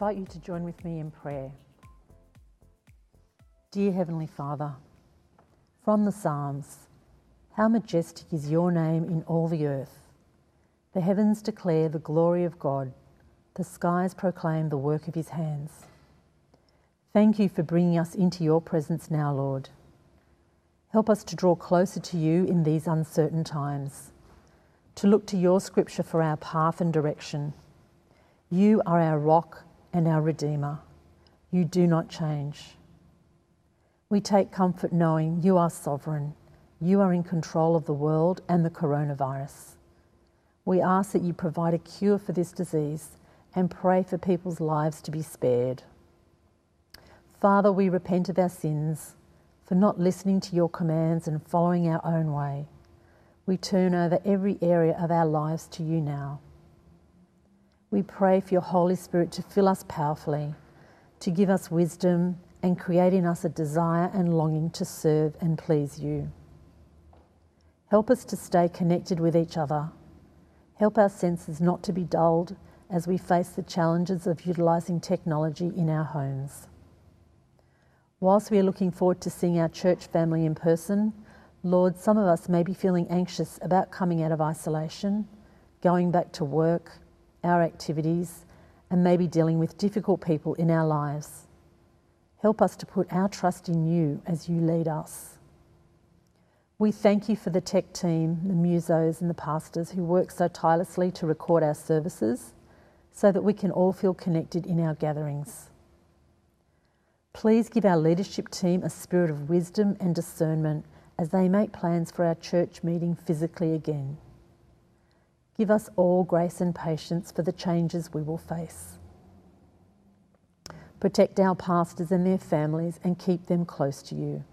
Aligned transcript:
Invite 0.00 0.16
you 0.16 0.26
to 0.26 0.38
join 0.38 0.62
with 0.62 0.84
me 0.84 1.00
in 1.00 1.10
prayer. 1.10 1.50
Dear 3.72 3.90
Heavenly 3.90 4.28
Father, 4.28 4.74
from 5.84 6.04
the 6.04 6.12
Psalms, 6.12 6.86
how 7.54 7.66
majestic 7.66 8.32
is 8.32 8.48
your 8.48 8.70
name 8.70 9.06
in 9.06 9.24
all 9.24 9.48
the 9.48 9.66
earth. 9.66 9.98
The 10.94 11.00
heavens 11.00 11.42
declare 11.42 11.88
the 11.88 11.98
glory 11.98 12.44
of 12.44 12.60
God, 12.60 12.92
the 13.54 13.64
skies 13.64 14.14
proclaim 14.14 14.68
the 14.68 14.76
work 14.76 15.08
of 15.08 15.16
his 15.16 15.30
hands. 15.30 15.72
Thank 17.12 17.40
you 17.40 17.48
for 17.48 17.64
bringing 17.64 17.98
us 17.98 18.14
into 18.14 18.44
your 18.44 18.60
presence 18.60 19.10
now, 19.10 19.34
Lord. 19.34 19.68
Help 20.90 21.10
us 21.10 21.24
to 21.24 21.34
draw 21.34 21.56
closer 21.56 21.98
to 21.98 22.16
you 22.16 22.44
in 22.44 22.62
these 22.62 22.86
uncertain 22.86 23.42
times, 23.42 24.12
to 24.94 25.08
look 25.08 25.26
to 25.26 25.36
your 25.36 25.60
scripture 25.60 26.04
for 26.04 26.22
our 26.22 26.36
path 26.36 26.80
and 26.80 26.92
direction. 26.92 27.52
You 28.48 28.80
are 28.86 29.00
our 29.00 29.18
rock 29.18 29.64
and 29.92 30.06
our 30.06 30.20
redeemer. 30.20 30.80
You 31.50 31.64
do 31.64 31.86
not 31.86 32.08
change. 32.08 32.76
We 34.10 34.20
take 34.20 34.50
comfort 34.50 34.92
knowing 34.92 35.42
you 35.42 35.58
are 35.58 35.70
sovereign. 35.70 36.34
You 36.80 37.00
are 37.00 37.12
in 37.12 37.22
control 37.22 37.76
of 37.76 37.86
the 37.86 37.92
world 37.92 38.40
and 38.48 38.64
the 38.64 38.70
coronavirus. 38.70 39.76
We 40.64 40.80
ask 40.80 41.12
that 41.12 41.22
you 41.22 41.32
provide 41.32 41.74
a 41.74 41.78
cure 41.78 42.18
for 42.18 42.32
this 42.32 42.52
disease 42.52 43.16
and 43.54 43.70
pray 43.70 44.02
for 44.02 44.18
people's 44.18 44.60
lives 44.60 45.00
to 45.02 45.10
be 45.10 45.22
spared. 45.22 45.82
Father, 47.40 47.72
we 47.72 47.88
repent 47.88 48.28
of 48.28 48.38
our 48.38 48.48
sins 48.48 49.14
for 49.64 49.74
not 49.74 49.98
listening 49.98 50.40
to 50.40 50.56
your 50.56 50.68
commands 50.68 51.28
and 51.28 51.46
following 51.46 51.88
our 51.88 52.00
own 52.04 52.32
way. 52.32 52.66
We 53.46 53.56
turn 53.56 53.94
over 53.94 54.18
every 54.24 54.58
area 54.60 54.96
of 54.98 55.10
our 55.10 55.26
lives 55.26 55.66
to 55.68 55.82
you 55.82 56.00
now. 56.00 56.40
We 57.90 58.02
pray 58.02 58.40
for 58.40 58.52
your 58.52 58.60
Holy 58.60 58.96
Spirit 58.96 59.32
to 59.32 59.42
fill 59.42 59.66
us 59.66 59.82
powerfully, 59.88 60.54
to 61.20 61.30
give 61.30 61.48
us 61.48 61.70
wisdom 61.70 62.38
and 62.62 62.78
create 62.78 63.14
in 63.14 63.24
us 63.24 63.46
a 63.46 63.48
desire 63.48 64.10
and 64.12 64.36
longing 64.36 64.68
to 64.70 64.84
serve 64.84 65.34
and 65.40 65.56
please 65.56 65.98
you. 65.98 66.30
Help 67.90 68.10
us 68.10 68.26
to 68.26 68.36
stay 68.36 68.68
connected 68.68 69.18
with 69.18 69.34
each 69.34 69.56
other. 69.56 69.88
Help 70.74 70.98
our 70.98 71.08
senses 71.08 71.62
not 71.62 71.82
to 71.82 71.94
be 71.94 72.04
dulled 72.04 72.56
as 72.90 73.06
we 73.06 73.16
face 73.16 73.48
the 73.48 73.62
challenges 73.62 74.26
of 74.26 74.44
utilising 74.44 75.00
technology 75.00 75.72
in 75.74 75.88
our 75.88 76.04
homes. 76.04 76.68
Whilst 78.20 78.50
we 78.50 78.58
are 78.58 78.64
looking 78.64 78.90
forward 78.90 79.22
to 79.22 79.30
seeing 79.30 79.58
our 79.58 79.68
church 79.68 80.08
family 80.08 80.44
in 80.44 80.54
person, 80.54 81.14
Lord, 81.62 81.96
some 81.96 82.18
of 82.18 82.26
us 82.26 82.50
may 82.50 82.62
be 82.62 82.74
feeling 82.74 83.06
anxious 83.08 83.58
about 83.62 83.90
coming 83.90 84.22
out 84.22 84.32
of 84.32 84.42
isolation, 84.42 85.26
going 85.82 86.10
back 86.10 86.32
to 86.32 86.44
work, 86.44 86.98
our 87.44 87.62
activities, 87.62 88.44
and 88.90 89.04
maybe 89.04 89.26
dealing 89.26 89.58
with 89.58 89.78
difficult 89.78 90.20
people 90.20 90.54
in 90.54 90.70
our 90.70 90.86
lives. 90.86 91.46
Help 92.40 92.62
us 92.62 92.76
to 92.76 92.86
put 92.86 93.12
our 93.12 93.28
trust 93.28 93.68
in 93.68 93.86
you 93.86 94.22
as 94.26 94.48
you 94.48 94.60
lead 94.60 94.88
us. 94.88 95.38
We 96.78 96.92
thank 96.92 97.28
you 97.28 97.34
for 97.34 97.50
the 97.50 97.60
tech 97.60 97.92
team, 97.92 98.38
the 98.44 98.54
musos, 98.54 99.20
and 99.20 99.28
the 99.28 99.34
pastors 99.34 99.90
who 99.90 100.04
work 100.04 100.30
so 100.30 100.46
tirelessly 100.46 101.10
to 101.12 101.26
record 101.26 101.64
our 101.64 101.74
services 101.74 102.52
so 103.10 103.32
that 103.32 103.42
we 103.42 103.52
can 103.52 103.72
all 103.72 103.92
feel 103.92 104.14
connected 104.14 104.64
in 104.64 104.78
our 104.78 104.94
gatherings. 104.94 105.70
Please 107.32 107.68
give 107.68 107.84
our 107.84 107.96
leadership 107.96 108.48
team 108.48 108.84
a 108.84 108.90
spirit 108.90 109.30
of 109.30 109.48
wisdom 109.50 109.96
and 109.98 110.14
discernment 110.14 110.84
as 111.18 111.30
they 111.30 111.48
make 111.48 111.72
plans 111.72 112.12
for 112.12 112.24
our 112.24 112.36
church 112.36 112.84
meeting 112.84 113.16
physically 113.16 113.74
again. 113.74 114.16
Give 115.58 115.72
us 115.72 115.90
all 115.96 116.22
grace 116.22 116.60
and 116.60 116.72
patience 116.72 117.32
for 117.32 117.42
the 117.42 117.50
changes 117.50 118.14
we 118.14 118.22
will 118.22 118.38
face. 118.38 118.98
Protect 121.00 121.40
our 121.40 121.56
pastors 121.56 122.12
and 122.12 122.24
their 122.24 122.38
families 122.38 123.00
and 123.02 123.18
keep 123.18 123.46
them 123.46 123.64
close 123.64 124.00
to 124.02 124.14
you. 124.14 124.44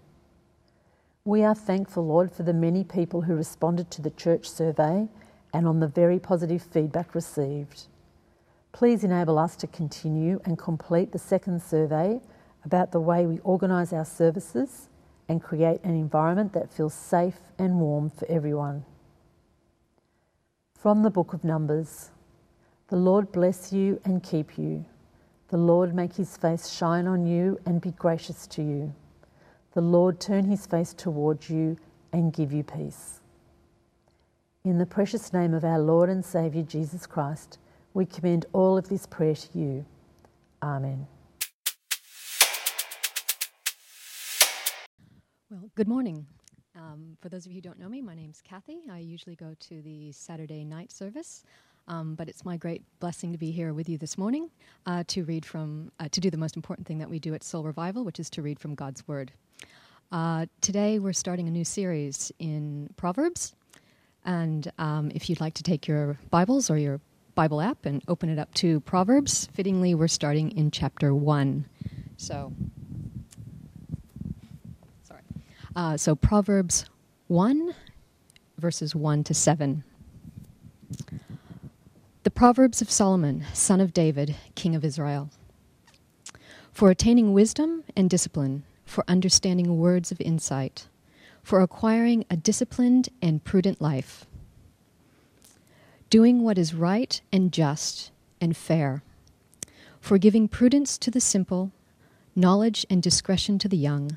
We 1.24 1.44
are 1.44 1.54
thankful, 1.54 2.06
Lord, 2.06 2.32
for 2.32 2.42
the 2.42 2.52
many 2.52 2.82
people 2.82 3.22
who 3.22 3.36
responded 3.36 3.88
to 3.92 4.02
the 4.02 4.10
church 4.10 4.50
survey 4.50 5.08
and 5.54 5.68
on 5.68 5.78
the 5.78 5.86
very 5.86 6.18
positive 6.18 6.62
feedback 6.62 7.14
received. 7.14 7.86
Please 8.72 9.04
enable 9.04 9.38
us 9.38 9.54
to 9.56 9.68
continue 9.68 10.40
and 10.44 10.58
complete 10.58 11.12
the 11.12 11.18
second 11.20 11.62
survey 11.62 12.20
about 12.64 12.90
the 12.90 13.00
way 13.00 13.26
we 13.26 13.38
organise 13.40 13.92
our 13.92 14.04
services 14.04 14.88
and 15.28 15.40
create 15.40 15.82
an 15.84 15.94
environment 15.94 16.52
that 16.52 16.72
feels 16.72 16.94
safe 16.94 17.38
and 17.58 17.78
warm 17.78 18.10
for 18.10 18.26
everyone. 18.28 18.84
From 20.86 21.02
the 21.02 21.10
book 21.10 21.32
of 21.32 21.42
Numbers 21.42 22.10
The 22.90 22.96
Lord 22.96 23.32
bless 23.32 23.72
you 23.72 24.00
and 24.04 24.22
keep 24.22 24.56
you. 24.56 24.84
The 25.48 25.56
Lord 25.56 25.96
make 25.96 26.14
his 26.14 26.36
face 26.36 26.68
shine 26.68 27.08
on 27.08 27.26
you 27.26 27.58
and 27.66 27.80
be 27.80 27.90
gracious 27.90 28.46
to 28.46 28.62
you. 28.62 28.94
The 29.74 29.80
Lord 29.80 30.20
turn 30.20 30.44
his 30.44 30.64
face 30.64 30.94
towards 30.94 31.50
you 31.50 31.76
and 32.12 32.32
give 32.32 32.52
you 32.52 32.62
peace. 32.62 33.18
In 34.62 34.78
the 34.78 34.86
precious 34.86 35.32
name 35.32 35.54
of 35.54 35.64
our 35.64 35.80
Lord 35.80 36.08
and 36.08 36.24
Saviour 36.24 36.62
Jesus 36.62 37.04
Christ, 37.04 37.58
we 37.92 38.06
commend 38.06 38.46
all 38.52 38.78
of 38.78 38.88
this 38.88 39.06
prayer 39.06 39.34
to 39.34 39.58
you. 39.58 39.84
Amen. 40.62 41.08
Well, 45.50 45.68
good 45.74 45.88
morning. 45.88 46.26
Um, 46.76 47.16
for 47.20 47.30
those 47.30 47.46
of 47.46 47.52
you 47.52 47.56
who 47.56 47.62
don't 47.62 47.78
know 47.78 47.88
me, 47.88 48.02
my 48.02 48.14
name's 48.14 48.42
Kathy. 48.42 48.80
I 48.90 48.98
usually 48.98 49.34
go 49.34 49.54
to 49.58 49.80
the 49.80 50.12
Saturday 50.12 50.62
night 50.62 50.92
service, 50.92 51.42
um, 51.88 52.14
but 52.14 52.28
it's 52.28 52.44
my 52.44 52.58
great 52.58 52.82
blessing 53.00 53.32
to 53.32 53.38
be 53.38 53.50
here 53.50 53.72
with 53.72 53.88
you 53.88 53.96
this 53.96 54.18
morning 54.18 54.50
uh, 54.84 55.02
to 55.08 55.24
read 55.24 55.46
from, 55.46 55.90
uh, 55.98 56.08
to 56.10 56.20
do 56.20 56.30
the 56.30 56.36
most 56.36 56.54
important 56.54 56.86
thing 56.86 56.98
that 56.98 57.08
we 57.08 57.18
do 57.18 57.32
at 57.32 57.42
Soul 57.42 57.62
Revival, 57.62 58.04
which 58.04 58.20
is 58.20 58.28
to 58.30 58.42
read 58.42 58.60
from 58.60 58.74
God's 58.74 59.08
Word. 59.08 59.32
Uh, 60.12 60.46
today 60.60 60.98
we're 60.98 61.14
starting 61.14 61.48
a 61.48 61.50
new 61.50 61.64
series 61.64 62.30
in 62.38 62.90
Proverbs, 62.96 63.54
and 64.26 64.70
um, 64.76 65.10
if 65.14 65.30
you'd 65.30 65.40
like 65.40 65.54
to 65.54 65.62
take 65.62 65.88
your 65.88 66.18
Bibles 66.28 66.68
or 66.68 66.76
your 66.76 67.00
Bible 67.34 67.62
app 67.62 67.86
and 67.86 68.02
open 68.06 68.28
it 68.28 68.38
up 68.38 68.52
to 68.54 68.80
Proverbs, 68.80 69.48
fittingly, 69.54 69.94
we're 69.94 70.08
starting 70.08 70.50
in 70.50 70.70
chapter 70.70 71.14
1. 71.14 71.64
So 72.18 72.52
uh, 75.76 75.96
so 75.96 76.16
Proverbs 76.16 76.86
1, 77.28 77.74
verses 78.56 78.94
1 78.94 79.24
to 79.24 79.34
7. 79.34 79.84
The 82.22 82.30
Proverbs 82.30 82.80
of 82.80 82.90
Solomon, 82.90 83.44
son 83.52 83.80
of 83.80 83.92
David, 83.92 84.34
king 84.54 84.74
of 84.74 84.84
Israel. 84.84 85.28
For 86.72 86.90
attaining 86.90 87.34
wisdom 87.34 87.84
and 87.94 88.08
discipline, 88.08 88.64
for 88.86 89.04
understanding 89.06 89.78
words 89.78 90.10
of 90.10 90.20
insight, 90.20 90.88
for 91.42 91.60
acquiring 91.60 92.24
a 92.30 92.36
disciplined 92.36 93.10
and 93.20 93.44
prudent 93.44 93.80
life, 93.80 94.26
doing 96.08 96.42
what 96.42 96.56
is 96.56 96.74
right 96.74 97.20
and 97.30 97.52
just 97.52 98.10
and 98.40 98.56
fair, 98.56 99.02
for 100.00 100.16
giving 100.16 100.48
prudence 100.48 100.96
to 100.98 101.10
the 101.10 101.20
simple, 101.20 101.70
knowledge 102.34 102.86
and 102.88 103.02
discretion 103.02 103.58
to 103.58 103.68
the 103.68 103.76
young 103.76 104.16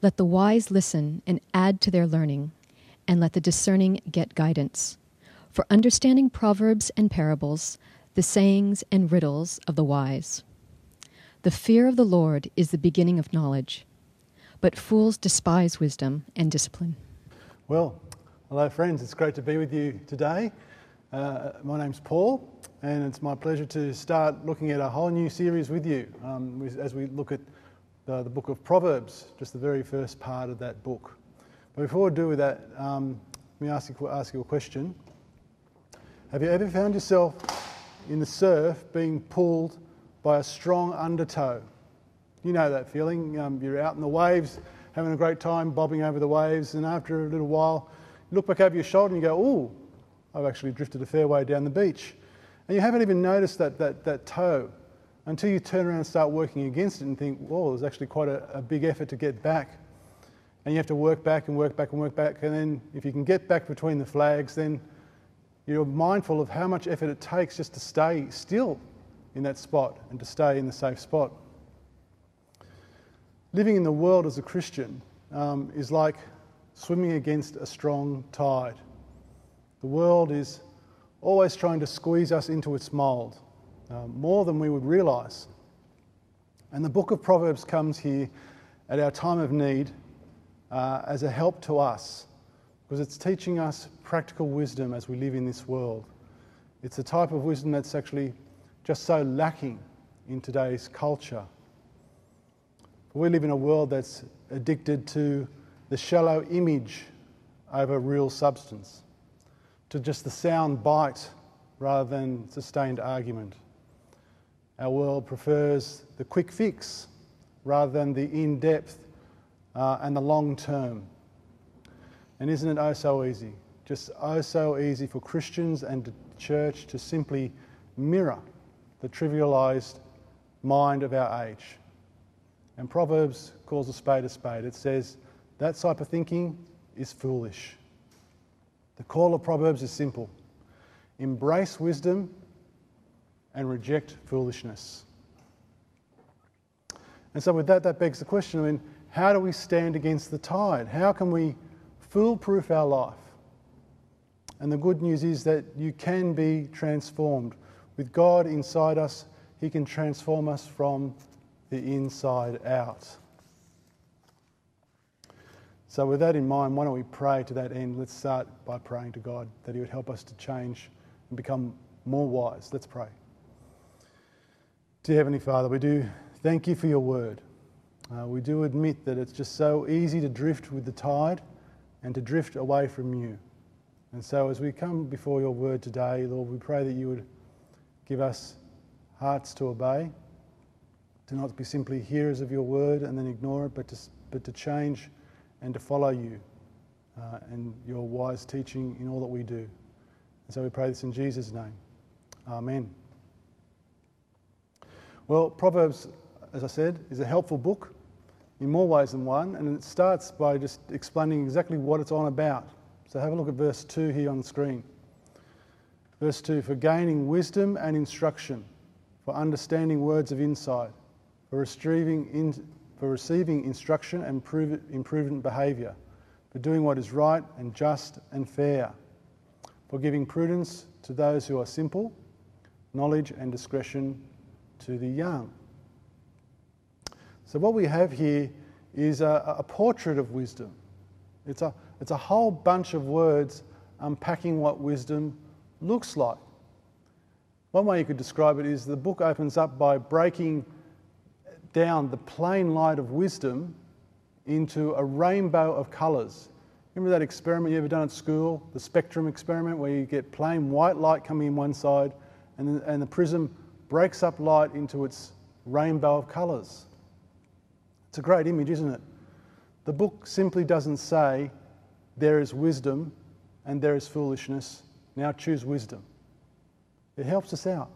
let 0.00 0.16
the 0.16 0.24
wise 0.24 0.70
listen 0.70 1.22
and 1.26 1.40
add 1.52 1.80
to 1.80 1.90
their 1.90 2.06
learning, 2.06 2.52
and 3.06 3.20
let 3.20 3.32
the 3.32 3.40
discerning 3.40 4.00
get 4.10 4.34
guidance. 4.34 4.96
For 5.50 5.66
understanding 5.70 6.30
proverbs 6.30 6.90
and 6.96 7.10
parables, 7.10 7.78
the 8.14 8.22
sayings 8.22 8.84
and 8.92 9.10
riddles 9.10 9.58
of 9.66 9.76
the 9.76 9.84
wise. 9.84 10.44
The 11.42 11.50
fear 11.50 11.88
of 11.88 11.96
the 11.96 12.04
Lord 12.04 12.50
is 12.56 12.70
the 12.70 12.78
beginning 12.78 13.18
of 13.18 13.32
knowledge, 13.32 13.86
but 14.60 14.76
fools 14.76 15.16
despise 15.16 15.80
wisdom 15.80 16.24
and 16.36 16.50
discipline. 16.50 16.96
Well, 17.68 18.00
hello, 18.48 18.68
friends. 18.68 19.02
It's 19.02 19.14
great 19.14 19.34
to 19.36 19.42
be 19.42 19.56
with 19.56 19.72
you 19.72 20.00
today. 20.06 20.52
Uh, 21.12 21.52
my 21.64 21.78
name's 21.78 22.00
Paul, 22.00 22.48
and 22.82 23.04
it's 23.04 23.22
my 23.22 23.34
pleasure 23.34 23.64
to 23.66 23.94
start 23.94 24.44
looking 24.44 24.70
at 24.70 24.80
a 24.80 24.88
whole 24.88 25.10
new 25.10 25.30
series 25.30 25.70
with 25.70 25.86
you 25.86 26.12
um, 26.22 26.68
as 26.78 26.94
we 26.94 27.06
look 27.06 27.32
at 27.32 27.40
the, 28.08 28.22
the 28.22 28.30
book 28.30 28.48
of 28.48 28.64
Proverbs, 28.64 29.26
just 29.38 29.52
the 29.52 29.58
very 29.58 29.82
first 29.82 30.18
part 30.18 30.48
of 30.48 30.58
that 30.58 30.82
book. 30.82 31.18
But 31.76 31.82
before 31.82 32.10
I 32.10 32.14
do 32.14 32.26
with 32.28 32.38
that, 32.38 32.62
um, 32.78 33.20
let 33.60 33.66
me 33.66 33.70
ask 33.70 33.92
you, 34.00 34.08
ask 34.08 34.32
you 34.32 34.40
a 34.40 34.44
question. 34.44 34.94
Have 36.32 36.42
you 36.42 36.48
ever 36.48 36.66
found 36.68 36.94
yourself 36.94 37.34
in 38.08 38.18
the 38.18 38.24
surf 38.24 38.82
being 38.94 39.20
pulled 39.20 39.76
by 40.22 40.38
a 40.38 40.42
strong 40.42 40.94
undertow? 40.94 41.60
You 42.44 42.54
know 42.54 42.70
that 42.70 42.88
feeling. 42.90 43.38
Um, 43.38 43.60
you're 43.62 43.78
out 43.78 43.94
in 43.94 44.00
the 44.00 44.08
waves, 44.08 44.58
having 44.92 45.12
a 45.12 45.16
great 45.16 45.38
time, 45.38 45.70
bobbing 45.70 46.00
over 46.00 46.18
the 46.18 46.28
waves, 46.28 46.72
and 46.72 46.86
after 46.86 47.26
a 47.26 47.28
little 47.28 47.46
while, 47.46 47.90
you 48.30 48.36
look 48.36 48.46
back 48.46 48.60
over 48.60 48.74
your 48.74 48.84
shoulder 48.84 49.14
and 49.14 49.22
you 49.22 49.28
go, 49.28 49.36
"Oh, 49.36 49.70
I've 50.34 50.46
actually 50.46 50.72
drifted 50.72 51.02
a 51.02 51.06
fair 51.06 51.28
way 51.28 51.44
down 51.44 51.62
the 51.62 51.68
beach," 51.68 52.14
and 52.68 52.74
you 52.74 52.80
haven't 52.80 53.02
even 53.02 53.20
noticed 53.20 53.58
that 53.58 53.76
that 53.76 54.02
that 54.04 54.24
tow 54.24 54.70
until 55.28 55.50
you 55.50 55.60
turn 55.60 55.84
around 55.84 55.96
and 55.96 56.06
start 56.06 56.30
working 56.30 56.68
against 56.68 57.02
it 57.02 57.04
and 57.04 57.18
think, 57.18 57.38
well, 57.42 57.68
there's 57.68 57.82
actually 57.82 58.06
quite 58.06 58.28
a, 58.28 58.48
a 58.54 58.62
big 58.62 58.84
effort 58.84 59.10
to 59.10 59.16
get 59.16 59.42
back. 59.42 59.78
And 60.64 60.72
you 60.72 60.78
have 60.78 60.86
to 60.86 60.94
work 60.94 61.22
back 61.22 61.48
and 61.48 61.56
work 61.56 61.76
back 61.76 61.92
and 61.92 62.00
work 62.00 62.16
back. 62.16 62.42
And 62.42 62.54
then 62.54 62.80
if 62.94 63.04
you 63.04 63.12
can 63.12 63.24
get 63.24 63.46
back 63.46 63.68
between 63.68 63.98
the 63.98 64.06
flags, 64.06 64.54
then 64.54 64.80
you're 65.66 65.84
mindful 65.84 66.40
of 66.40 66.48
how 66.48 66.66
much 66.66 66.88
effort 66.88 67.10
it 67.10 67.20
takes 67.20 67.58
just 67.58 67.74
to 67.74 67.80
stay 67.80 68.24
still 68.30 68.80
in 69.34 69.42
that 69.42 69.58
spot 69.58 69.98
and 70.08 70.18
to 70.18 70.24
stay 70.24 70.58
in 70.58 70.64
the 70.64 70.72
safe 70.72 70.98
spot. 70.98 71.30
Living 73.52 73.76
in 73.76 73.82
the 73.82 73.92
world 73.92 74.24
as 74.24 74.38
a 74.38 74.42
Christian 74.42 75.02
um, 75.30 75.70
is 75.76 75.92
like 75.92 76.16
swimming 76.72 77.12
against 77.12 77.56
a 77.56 77.66
strong 77.66 78.24
tide. 78.32 78.76
The 79.82 79.88
world 79.88 80.32
is 80.32 80.60
always 81.20 81.54
trying 81.54 81.80
to 81.80 81.86
squeeze 81.86 82.32
us 82.32 82.48
into 82.48 82.74
its 82.74 82.94
mould, 82.94 83.36
uh, 83.90 84.06
more 84.06 84.44
than 84.44 84.58
we 84.58 84.68
would 84.70 84.84
realise. 84.84 85.48
And 86.72 86.84
the 86.84 86.90
book 86.90 87.10
of 87.10 87.22
Proverbs 87.22 87.64
comes 87.64 87.98
here 87.98 88.28
at 88.88 88.98
our 88.98 89.10
time 89.10 89.38
of 89.38 89.52
need 89.52 89.90
uh, 90.70 91.02
as 91.06 91.22
a 91.22 91.30
help 91.30 91.60
to 91.62 91.78
us 91.78 92.26
because 92.86 93.00
it's 93.00 93.18
teaching 93.18 93.58
us 93.58 93.88
practical 94.02 94.48
wisdom 94.48 94.94
as 94.94 95.08
we 95.08 95.16
live 95.16 95.34
in 95.34 95.44
this 95.44 95.68
world. 95.68 96.06
It's 96.82 96.98
a 96.98 97.02
type 97.02 97.32
of 97.32 97.44
wisdom 97.44 97.70
that's 97.72 97.94
actually 97.94 98.32
just 98.84 99.04
so 99.04 99.22
lacking 99.22 99.78
in 100.28 100.40
today's 100.40 100.88
culture. 100.88 101.44
We 103.14 103.28
live 103.28 103.44
in 103.44 103.50
a 103.50 103.56
world 103.56 103.90
that's 103.90 104.24
addicted 104.50 105.06
to 105.08 105.46
the 105.88 105.96
shallow 105.96 106.44
image 106.50 107.04
over 107.72 107.98
real 107.98 108.30
substance, 108.30 109.02
to 109.90 109.98
just 109.98 110.24
the 110.24 110.30
sound 110.30 110.82
bite 110.82 111.28
rather 111.78 112.08
than 112.08 112.48
sustained 112.48 113.00
argument. 113.00 113.54
Our 114.78 114.90
world 114.90 115.26
prefers 115.26 116.04
the 116.16 116.24
quick 116.24 116.52
fix 116.52 117.08
rather 117.64 117.90
than 117.90 118.12
the 118.12 118.24
in 118.24 118.60
depth 118.60 119.00
uh, 119.74 119.98
and 120.02 120.14
the 120.14 120.20
long 120.20 120.54
term. 120.54 121.04
And 122.40 122.48
isn't 122.48 122.68
it 122.68 122.78
oh 122.78 122.92
so 122.92 123.24
easy? 123.24 123.52
Just 123.84 124.10
oh 124.20 124.40
so 124.40 124.78
easy 124.78 125.06
for 125.06 125.20
Christians 125.20 125.82
and 125.82 126.04
the 126.04 126.12
church 126.38 126.86
to 126.86 126.98
simply 126.98 127.52
mirror 127.96 128.38
the 129.00 129.08
trivialized 129.08 129.98
mind 130.62 131.02
of 131.02 131.12
our 131.12 131.46
age. 131.46 131.78
And 132.76 132.88
Proverbs 132.88 133.52
calls 133.66 133.88
a 133.88 133.92
spade 133.92 134.24
a 134.24 134.28
spade. 134.28 134.64
It 134.64 134.74
says 134.74 135.16
that 135.58 135.74
type 135.74 136.00
of 136.00 136.06
thinking 136.06 136.56
is 136.96 137.12
foolish. 137.12 137.76
The 138.96 139.04
call 139.04 139.34
of 139.34 139.42
Proverbs 139.42 139.82
is 139.82 139.90
simple 139.90 140.30
embrace 141.18 141.80
wisdom 141.80 142.32
and 143.54 143.68
reject 143.68 144.16
foolishness. 144.24 145.04
And 147.34 147.42
so, 147.42 147.52
with 147.52 147.66
that, 147.66 147.82
that 147.82 147.98
begs 147.98 148.18
the 148.18 148.24
question 148.24 148.60
I 148.60 148.64
mean, 148.64 148.80
how 149.10 149.32
do 149.32 149.40
we 149.40 149.52
stand 149.52 149.96
against 149.96 150.30
the 150.30 150.38
tide? 150.38 150.88
How 150.88 151.12
can 151.12 151.30
we 151.30 151.54
foolproof 152.00 152.70
our 152.70 152.86
life? 152.86 153.14
And 154.60 154.72
the 154.72 154.76
good 154.76 155.02
news 155.02 155.24
is 155.24 155.44
that 155.44 155.64
you 155.76 155.92
can 155.92 156.34
be 156.34 156.68
transformed. 156.72 157.54
With 157.96 158.12
God 158.12 158.46
inside 158.46 158.98
us, 158.98 159.26
He 159.60 159.70
can 159.70 159.84
transform 159.84 160.48
us 160.48 160.66
from 160.66 161.14
the 161.70 161.78
inside 161.78 162.64
out. 162.66 163.08
So, 165.88 166.06
with 166.06 166.20
that 166.20 166.36
in 166.36 166.46
mind, 166.46 166.76
why 166.76 166.84
don't 166.84 166.92
we 166.92 167.02
pray 167.04 167.44
to 167.44 167.54
that 167.54 167.72
end? 167.72 167.98
Let's 167.98 168.14
start 168.14 168.46
by 168.64 168.78
praying 168.78 169.12
to 169.12 169.20
God 169.20 169.48
that 169.64 169.74
He 169.74 169.80
would 169.80 169.90
help 169.90 170.10
us 170.10 170.22
to 170.24 170.34
change 170.34 170.90
and 171.30 171.36
become 171.36 171.74
more 172.04 172.26
wise. 172.26 172.70
Let's 172.72 172.86
pray. 172.86 173.08
Dear 175.08 175.16
Heavenly 175.16 175.38
Father, 175.38 175.70
we 175.70 175.78
do 175.78 176.06
thank 176.42 176.66
you 176.66 176.74
for 176.74 176.86
your 176.86 177.00
word. 177.00 177.40
Uh, 178.14 178.26
we 178.26 178.42
do 178.42 178.64
admit 178.64 179.06
that 179.06 179.16
it's 179.16 179.32
just 179.32 179.56
so 179.56 179.88
easy 179.88 180.20
to 180.20 180.28
drift 180.28 180.70
with 180.70 180.84
the 180.84 180.92
tide 180.92 181.40
and 182.02 182.14
to 182.14 182.20
drift 182.20 182.56
away 182.56 182.88
from 182.88 183.14
you. 183.14 183.38
And 184.12 184.22
so, 184.22 184.50
as 184.50 184.60
we 184.60 184.70
come 184.70 185.06
before 185.06 185.40
your 185.40 185.52
word 185.52 185.80
today, 185.80 186.26
Lord, 186.26 186.50
we 186.50 186.58
pray 186.58 186.84
that 186.84 186.92
you 186.92 187.08
would 187.08 187.24
give 188.06 188.20
us 188.20 188.56
hearts 189.18 189.54
to 189.54 189.68
obey, 189.68 190.10
to 191.28 191.34
not 191.34 191.56
be 191.56 191.64
simply 191.64 192.02
hearers 192.02 192.42
of 192.42 192.52
your 192.52 192.60
word 192.60 193.00
and 193.00 193.16
then 193.16 193.26
ignore 193.26 193.64
it, 193.64 193.72
but 193.72 193.88
to, 193.88 193.96
but 194.30 194.44
to 194.44 194.52
change 194.52 195.08
and 195.62 195.72
to 195.72 195.80
follow 195.80 196.10
you 196.10 196.38
uh, 197.18 197.38
and 197.50 197.72
your 197.86 198.06
wise 198.06 198.44
teaching 198.44 198.94
in 199.00 199.08
all 199.08 199.20
that 199.20 199.26
we 199.26 199.42
do. 199.42 199.56
And 199.56 200.50
so 200.50 200.62
we 200.62 200.68
pray 200.68 200.88
this 200.88 201.02
in 201.02 201.14
Jesus' 201.14 201.50
name. 201.50 201.72
Amen. 202.46 202.90
Well, 205.28 205.50
Proverbs, 205.50 206.08
as 206.54 206.64
I 206.64 206.68
said, 206.68 207.04
is 207.10 207.20
a 207.20 207.24
helpful 207.26 207.58
book 207.58 207.92
in 208.60 208.70
more 208.70 208.88
ways 208.88 209.10
than 209.12 209.26
one, 209.26 209.56
and 209.56 209.76
it 209.76 209.84
starts 209.84 210.30
by 210.30 210.56
just 210.56 210.80
explaining 210.90 211.44
exactly 211.44 211.76
what 211.76 212.00
it's 212.00 212.12
on 212.12 212.28
about. 212.28 212.66
So 213.06 213.20
have 213.20 213.32
a 213.32 213.34
look 213.34 213.46
at 213.46 213.52
verse 213.52 213.84
2 213.84 214.08
here 214.08 214.30
on 214.30 214.38
the 214.38 214.42
screen. 214.42 214.82
Verse 216.18 216.40
2 216.40 216.62
For 216.62 216.74
gaining 216.74 217.28
wisdom 217.28 217.76
and 217.76 217.94
instruction, 217.94 218.64
for 219.26 219.34
understanding 219.34 220.00
words 220.00 220.32
of 220.32 220.40
insight, 220.40 220.92
for 221.50 221.58
receiving, 221.58 222.30
in, 222.32 222.66
for 222.98 223.10
receiving 223.10 223.66
instruction 223.66 224.22
and 224.22 224.42
improvement 224.90 225.42
behaviour, 225.42 225.94
for 226.50 226.58
doing 226.58 226.84
what 226.84 226.96
is 226.96 227.12
right 227.12 227.44
and 227.58 227.74
just 227.74 228.18
and 228.32 228.48
fair, 228.48 228.90
for 229.90 229.98
giving 229.98 230.24
prudence 230.24 230.86
to 231.02 231.12
those 231.12 231.46
who 231.46 231.60
are 231.60 231.66
simple, 231.66 232.14
knowledge 232.94 233.32
and 233.32 233.52
discretion 233.52 234.18
to 234.80 234.98
the 234.98 235.06
young. 235.06 235.50
So, 237.44 237.58
what 237.58 237.74
we 237.74 237.86
have 237.86 238.12
here 238.12 238.50
is 238.94 239.20
a, 239.20 239.56
a 239.58 239.62
portrait 239.62 240.18
of 240.18 240.32
wisdom. 240.32 240.70
It's 241.46 241.62
a, 241.62 241.72
it's 242.00 242.10
a 242.10 242.16
whole 242.16 242.50
bunch 242.50 242.94
of 242.94 243.06
words 243.06 243.62
unpacking 244.00 244.60
what 244.60 244.80
wisdom 244.80 245.36
looks 245.80 246.16
like. 246.16 246.36
One 247.72 247.86
way 247.86 247.98
you 247.98 248.04
could 248.04 248.16
describe 248.16 248.58
it 248.58 248.66
is 248.66 248.84
the 248.84 248.96
book 248.96 249.20
opens 249.20 249.56
up 249.56 249.78
by 249.78 249.98
breaking 249.98 250.64
down 251.72 252.10
the 252.10 252.16
plain 252.16 252.74
light 252.74 252.98
of 252.98 253.10
wisdom 253.12 253.74
into 254.46 254.94
a 254.94 255.04
rainbow 255.04 255.74
of 255.74 255.90
colours. 255.90 256.48
Remember 256.94 257.10
that 257.10 257.22
experiment 257.22 257.72
you 257.72 257.78
ever 257.78 257.88
done 257.88 258.02
at 258.02 258.10
school, 258.10 258.62
the 258.72 258.80
spectrum 258.80 259.28
experiment, 259.28 259.78
where 259.78 259.90
you 259.90 260.04
get 260.04 260.32
plain 260.32 260.70
white 260.70 260.96
light 260.96 261.24
coming 261.24 261.48
in 261.48 261.56
one 261.56 261.72
side 261.72 262.12
and 262.56 262.82
and 262.82 263.00
the 263.00 263.06
prism 263.06 263.54
breaks 263.88 264.22
up 264.22 264.38
light 264.38 264.74
into 264.74 265.04
its 265.04 265.32
rainbow 265.66 266.16
of 266.16 266.28
colours. 266.28 266.86
It's 268.08 268.18
a 268.18 268.22
great 268.22 268.46
image, 268.46 268.70
isn't 268.70 268.90
it? 268.90 269.00
The 269.84 269.92
book 269.92 270.26
simply 270.26 270.64
doesn't 270.64 270.98
say 270.98 271.50
there 272.16 272.40
is 272.40 272.52
wisdom 272.52 273.12
and 273.64 273.80
there 273.80 273.94
is 273.94 274.06
foolishness. 274.06 274.82
Now 275.16 275.32
choose 275.32 275.64
wisdom. 275.64 276.02
It 277.16 277.26
helps 277.26 277.52
us 277.52 277.66
out 277.66 277.90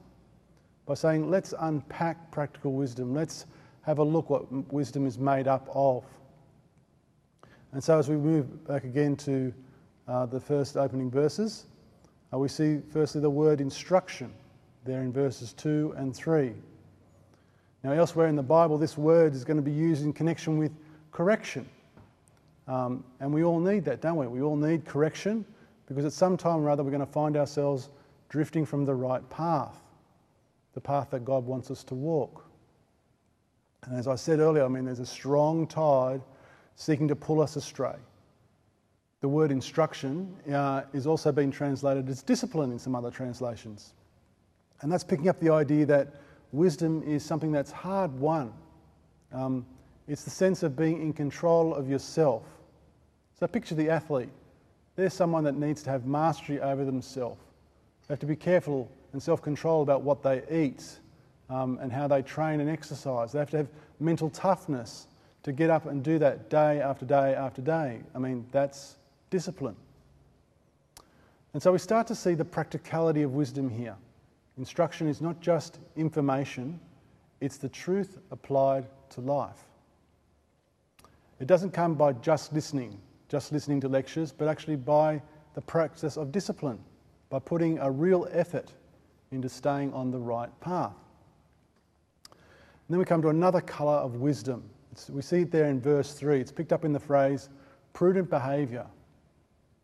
by 0.86 0.94
saying, 0.94 1.30
let's 1.30 1.54
unpack 1.60 2.30
practical 2.30 2.72
wisdom. 2.72 3.14
Let's 3.14 3.46
have 3.82 3.98
a 3.98 4.04
look 4.04 4.30
what 4.30 4.50
wisdom 4.72 5.06
is 5.06 5.18
made 5.18 5.48
up 5.48 5.68
of. 5.74 6.04
And 7.72 7.82
so, 7.82 7.98
as 7.98 8.08
we 8.08 8.16
move 8.16 8.66
back 8.66 8.84
again 8.84 9.16
to 9.16 9.52
uh, 10.06 10.26
the 10.26 10.40
first 10.40 10.76
opening 10.76 11.10
verses, 11.10 11.66
uh, 12.32 12.38
we 12.38 12.48
see 12.48 12.80
firstly 12.92 13.20
the 13.20 13.30
word 13.30 13.60
instruction 13.60 14.32
there 14.84 15.02
in 15.02 15.12
verses 15.12 15.52
2 15.52 15.94
and 15.96 16.14
3. 16.14 16.52
Now, 17.84 17.92
elsewhere 17.92 18.28
in 18.28 18.36
the 18.36 18.42
Bible, 18.42 18.78
this 18.78 18.96
word 18.96 19.34
is 19.34 19.44
going 19.44 19.56
to 19.56 19.62
be 19.62 19.72
used 19.72 20.04
in 20.04 20.12
connection 20.12 20.58
with 20.58 20.72
correction. 21.10 21.68
Um, 22.68 23.04
and 23.20 23.32
we 23.32 23.42
all 23.42 23.58
need 23.58 23.84
that, 23.86 24.00
don't 24.00 24.16
we? 24.16 24.26
We 24.26 24.40
all 24.40 24.56
need 24.56 24.84
correction 24.84 25.44
because 25.86 26.04
at 26.04 26.12
some 26.12 26.36
time 26.36 26.60
or 26.60 26.70
other 26.70 26.82
we're 26.82 26.90
going 26.90 27.04
to 27.04 27.12
find 27.12 27.36
ourselves 27.36 27.90
drifting 28.28 28.64
from 28.64 28.84
the 28.84 28.94
right 28.94 29.28
path, 29.30 29.78
the 30.74 30.80
path 30.80 31.10
that 31.10 31.24
God 31.24 31.44
wants 31.44 31.70
us 31.70 31.82
to 31.84 31.94
walk. 31.94 32.46
And 33.84 33.98
as 33.98 34.06
I 34.06 34.14
said 34.14 34.38
earlier, 34.38 34.64
I 34.64 34.68
mean, 34.68 34.84
there's 34.84 35.00
a 35.00 35.06
strong 35.06 35.66
tide 35.66 36.22
seeking 36.76 37.08
to 37.08 37.16
pull 37.16 37.40
us 37.40 37.56
astray. 37.56 37.96
The 39.20 39.28
word 39.28 39.50
instruction 39.50 40.34
uh, 40.52 40.82
is 40.92 41.06
also 41.06 41.30
being 41.30 41.50
translated 41.50 42.08
as 42.08 42.22
discipline 42.22 42.72
in 42.72 42.78
some 42.78 42.94
other 42.94 43.10
translations. 43.10 43.94
And 44.82 44.92
that's 44.92 45.04
picking 45.04 45.28
up 45.28 45.40
the 45.40 45.50
idea 45.50 45.86
that 45.86 46.08
wisdom 46.50 47.02
is 47.04 47.24
something 47.24 47.52
that's 47.52 47.72
hard 47.72 48.12
won. 48.18 48.52
Um, 49.32 49.64
it's 50.08 50.24
the 50.24 50.30
sense 50.30 50.62
of 50.62 50.76
being 50.76 51.00
in 51.00 51.12
control 51.12 51.74
of 51.74 51.88
yourself. 51.88 52.42
So 53.38 53.46
picture 53.46 53.74
the 53.74 53.88
athlete. 53.88 54.28
They're 54.96 55.10
someone 55.10 55.44
that 55.44 55.56
needs 55.56 55.82
to 55.84 55.90
have 55.90 56.04
mastery 56.04 56.60
over 56.60 56.84
themselves. 56.84 57.40
They 58.06 58.12
have 58.12 58.20
to 58.20 58.26
be 58.26 58.36
careful 58.36 58.90
and 59.12 59.22
self 59.22 59.40
control 59.40 59.82
about 59.82 60.02
what 60.02 60.22
they 60.22 60.42
eat 60.50 60.84
um, 61.48 61.78
and 61.80 61.92
how 61.92 62.08
they 62.08 62.22
train 62.22 62.60
and 62.60 62.68
exercise. 62.68 63.32
They 63.32 63.38
have 63.38 63.50
to 63.50 63.58
have 63.58 63.68
mental 64.00 64.30
toughness 64.30 65.06
to 65.44 65.52
get 65.52 65.70
up 65.70 65.86
and 65.86 66.02
do 66.02 66.18
that 66.18 66.50
day 66.50 66.80
after 66.80 67.04
day 67.04 67.34
after 67.34 67.62
day. 67.62 68.00
I 68.14 68.18
mean, 68.18 68.46
that's 68.52 68.96
discipline. 69.30 69.76
And 71.54 71.62
so 71.62 71.72
we 71.72 71.78
start 71.78 72.06
to 72.08 72.14
see 72.14 72.34
the 72.34 72.44
practicality 72.44 73.22
of 73.22 73.34
wisdom 73.34 73.68
here. 73.68 73.96
Instruction 74.58 75.08
is 75.08 75.20
not 75.20 75.40
just 75.40 75.78
information, 75.96 76.78
it's 77.40 77.56
the 77.56 77.68
truth 77.68 78.18
applied 78.30 78.86
to 79.10 79.20
life. 79.20 79.64
It 81.40 81.46
doesn't 81.46 81.70
come 81.72 81.94
by 81.94 82.12
just 82.12 82.52
listening, 82.52 83.00
just 83.28 83.50
listening 83.50 83.80
to 83.80 83.88
lectures, 83.88 84.30
but 84.30 84.46
actually 84.46 84.76
by 84.76 85.20
the 85.54 85.60
practice 85.60 86.16
of 86.16 86.30
discipline, 86.30 86.78
by 87.30 87.38
putting 87.38 87.78
a 87.78 87.90
real 87.90 88.28
effort 88.30 88.72
into 89.32 89.48
staying 89.48 89.92
on 89.92 90.10
the 90.10 90.18
right 90.18 90.50
path. 90.60 90.94
And 92.30 92.90
then 92.90 92.98
we 92.98 93.04
come 93.04 93.22
to 93.22 93.28
another 93.28 93.60
colour 93.60 93.94
of 93.94 94.16
wisdom. 94.16 94.62
It's, 94.92 95.08
we 95.08 95.22
see 95.22 95.40
it 95.40 95.50
there 95.50 95.66
in 95.66 95.80
verse 95.80 96.12
3. 96.14 96.40
It's 96.40 96.52
picked 96.52 96.72
up 96.72 96.84
in 96.84 96.92
the 96.92 97.00
phrase 97.00 97.48
prudent 97.92 98.30
behaviour. 98.30 98.86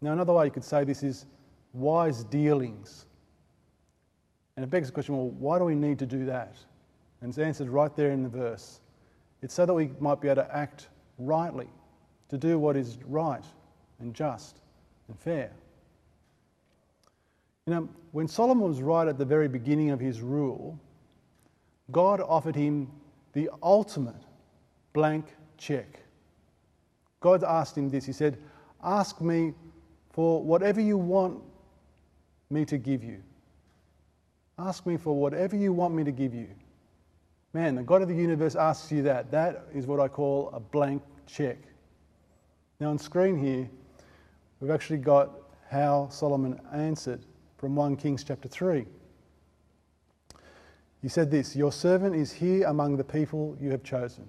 Now, 0.01 0.13
another 0.13 0.33
way 0.33 0.45
you 0.45 0.51
could 0.51 0.65
say 0.65 0.85
this 0.85 1.03
is 1.03 1.27
wise 1.73 2.25
dealings. 2.25 3.07
And 4.59 4.65
it 4.65 4.71
begs 4.71 4.89
the 4.89 4.93
question 4.93 5.17
well, 5.17 5.29
why 5.29 5.57
do 5.57 5.65
we 5.67 5.77
need 5.77 6.01
to 6.01 6.07
do 6.07 6.27
that? 6.27 6.57
And 7.21 7.29
it's 7.29 7.39
answered 7.39 7.69
right 7.69 7.95
there 7.95 8.11
in 8.11 8.25
the 8.25 8.29
verse. 8.29 8.81
It's 9.41 9.55
so 9.55 9.65
that 9.65 9.73
we 9.73 9.91
might 10.01 10.21
be 10.21 10.27
able 10.27 10.43
to 10.43 10.53
act 10.53 10.89
rightly, 11.17 11.69
to 12.29 12.37
do 12.37 12.59
what 12.59 12.77
is 12.77 12.99
right 13.07 13.45
and 14.01 14.13
just 14.13 14.59
and 15.07 15.17
fair. 15.17 15.53
You 17.67 17.75
know, 17.75 17.89
when 18.11 18.27
Solomon 18.27 18.67
was 18.67 18.83
right 18.83 19.07
at 19.07 19.17
the 19.17 19.25
very 19.25 19.47
beginning 19.47 19.91
of 19.91 20.01
his 20.01 20.23
rule, 20.23 20.77
God 21.93 22.21
offered 22.21 22.57
him 22.57 22.91
the 23.35 23.51
ultimate 23.63 24.25
blank 24.93 25.37
check. 25.57 26.01
God 27.21 27.45
asked 27.45 27.79
him 27.79 27.91
this 27.91 28.05
He 28.05 28.13
said, 28.13 28.39
Ask 28.83 29.21
me 29.21 29.55
for 30.11 30.43
whatever 30.43 30.81
you 30.81 30.99
want 30.99 31.45
me 32.51 32.65
to 32.65 32.77
give 32.77 33.05
you. 33.05 33.23
Ask 34.59 34.87
me 34.87 34.97
for 34.97 35.15
whatever 35.15 35.57
you 35.57 35.73
want 35.73 35.95
me 35.95 36.03
to 36.05 36.11
give 36.11 36.35
you. 36.35 36.49
Man, 37.53 37.77
the 37.77 37.83
God 37.83 38.03
of 38.03 38.09
the 38.09 38.15
universe 38.15 38.57
asks 38.57 38.91
you 38.91 39.03
that. 39.03 39.31
That 39.31 39.67
is 39.73 39.87
what 39.87 40.01
I 40.01 40.09
call 40.09 40.51
a 40.53 40.61
blank 40.61 41.03
check. 41.27 41.59
Now, 42.81 42.91
on 42.91 42.99
screen 42.99 43.39
here, 43.39 43.69
we've 44.61 44.71
actually 44.71 44.99
got 44.99 45.31
how 45.71 46.09
Solomon 46.11 46.61
answered 46.73 47.21
from 47.57 47.77
1 47.77 47.97
Kings 47.97 48.25
chapter 48.25 48.49
3. 48.49 48.85
He 51.03 51.09
said 51.09 51.31
this 51.31 51.55
Your 51.55 51.73
servant 51.73 52.17
is 52.17 52.33
here 52.33 52.67
among 52.67 52.97
the 52.97 53.05
people 53.05 53.57
you 53.61 53.71
have 53.71 53.83
chosen, 53.83 54.29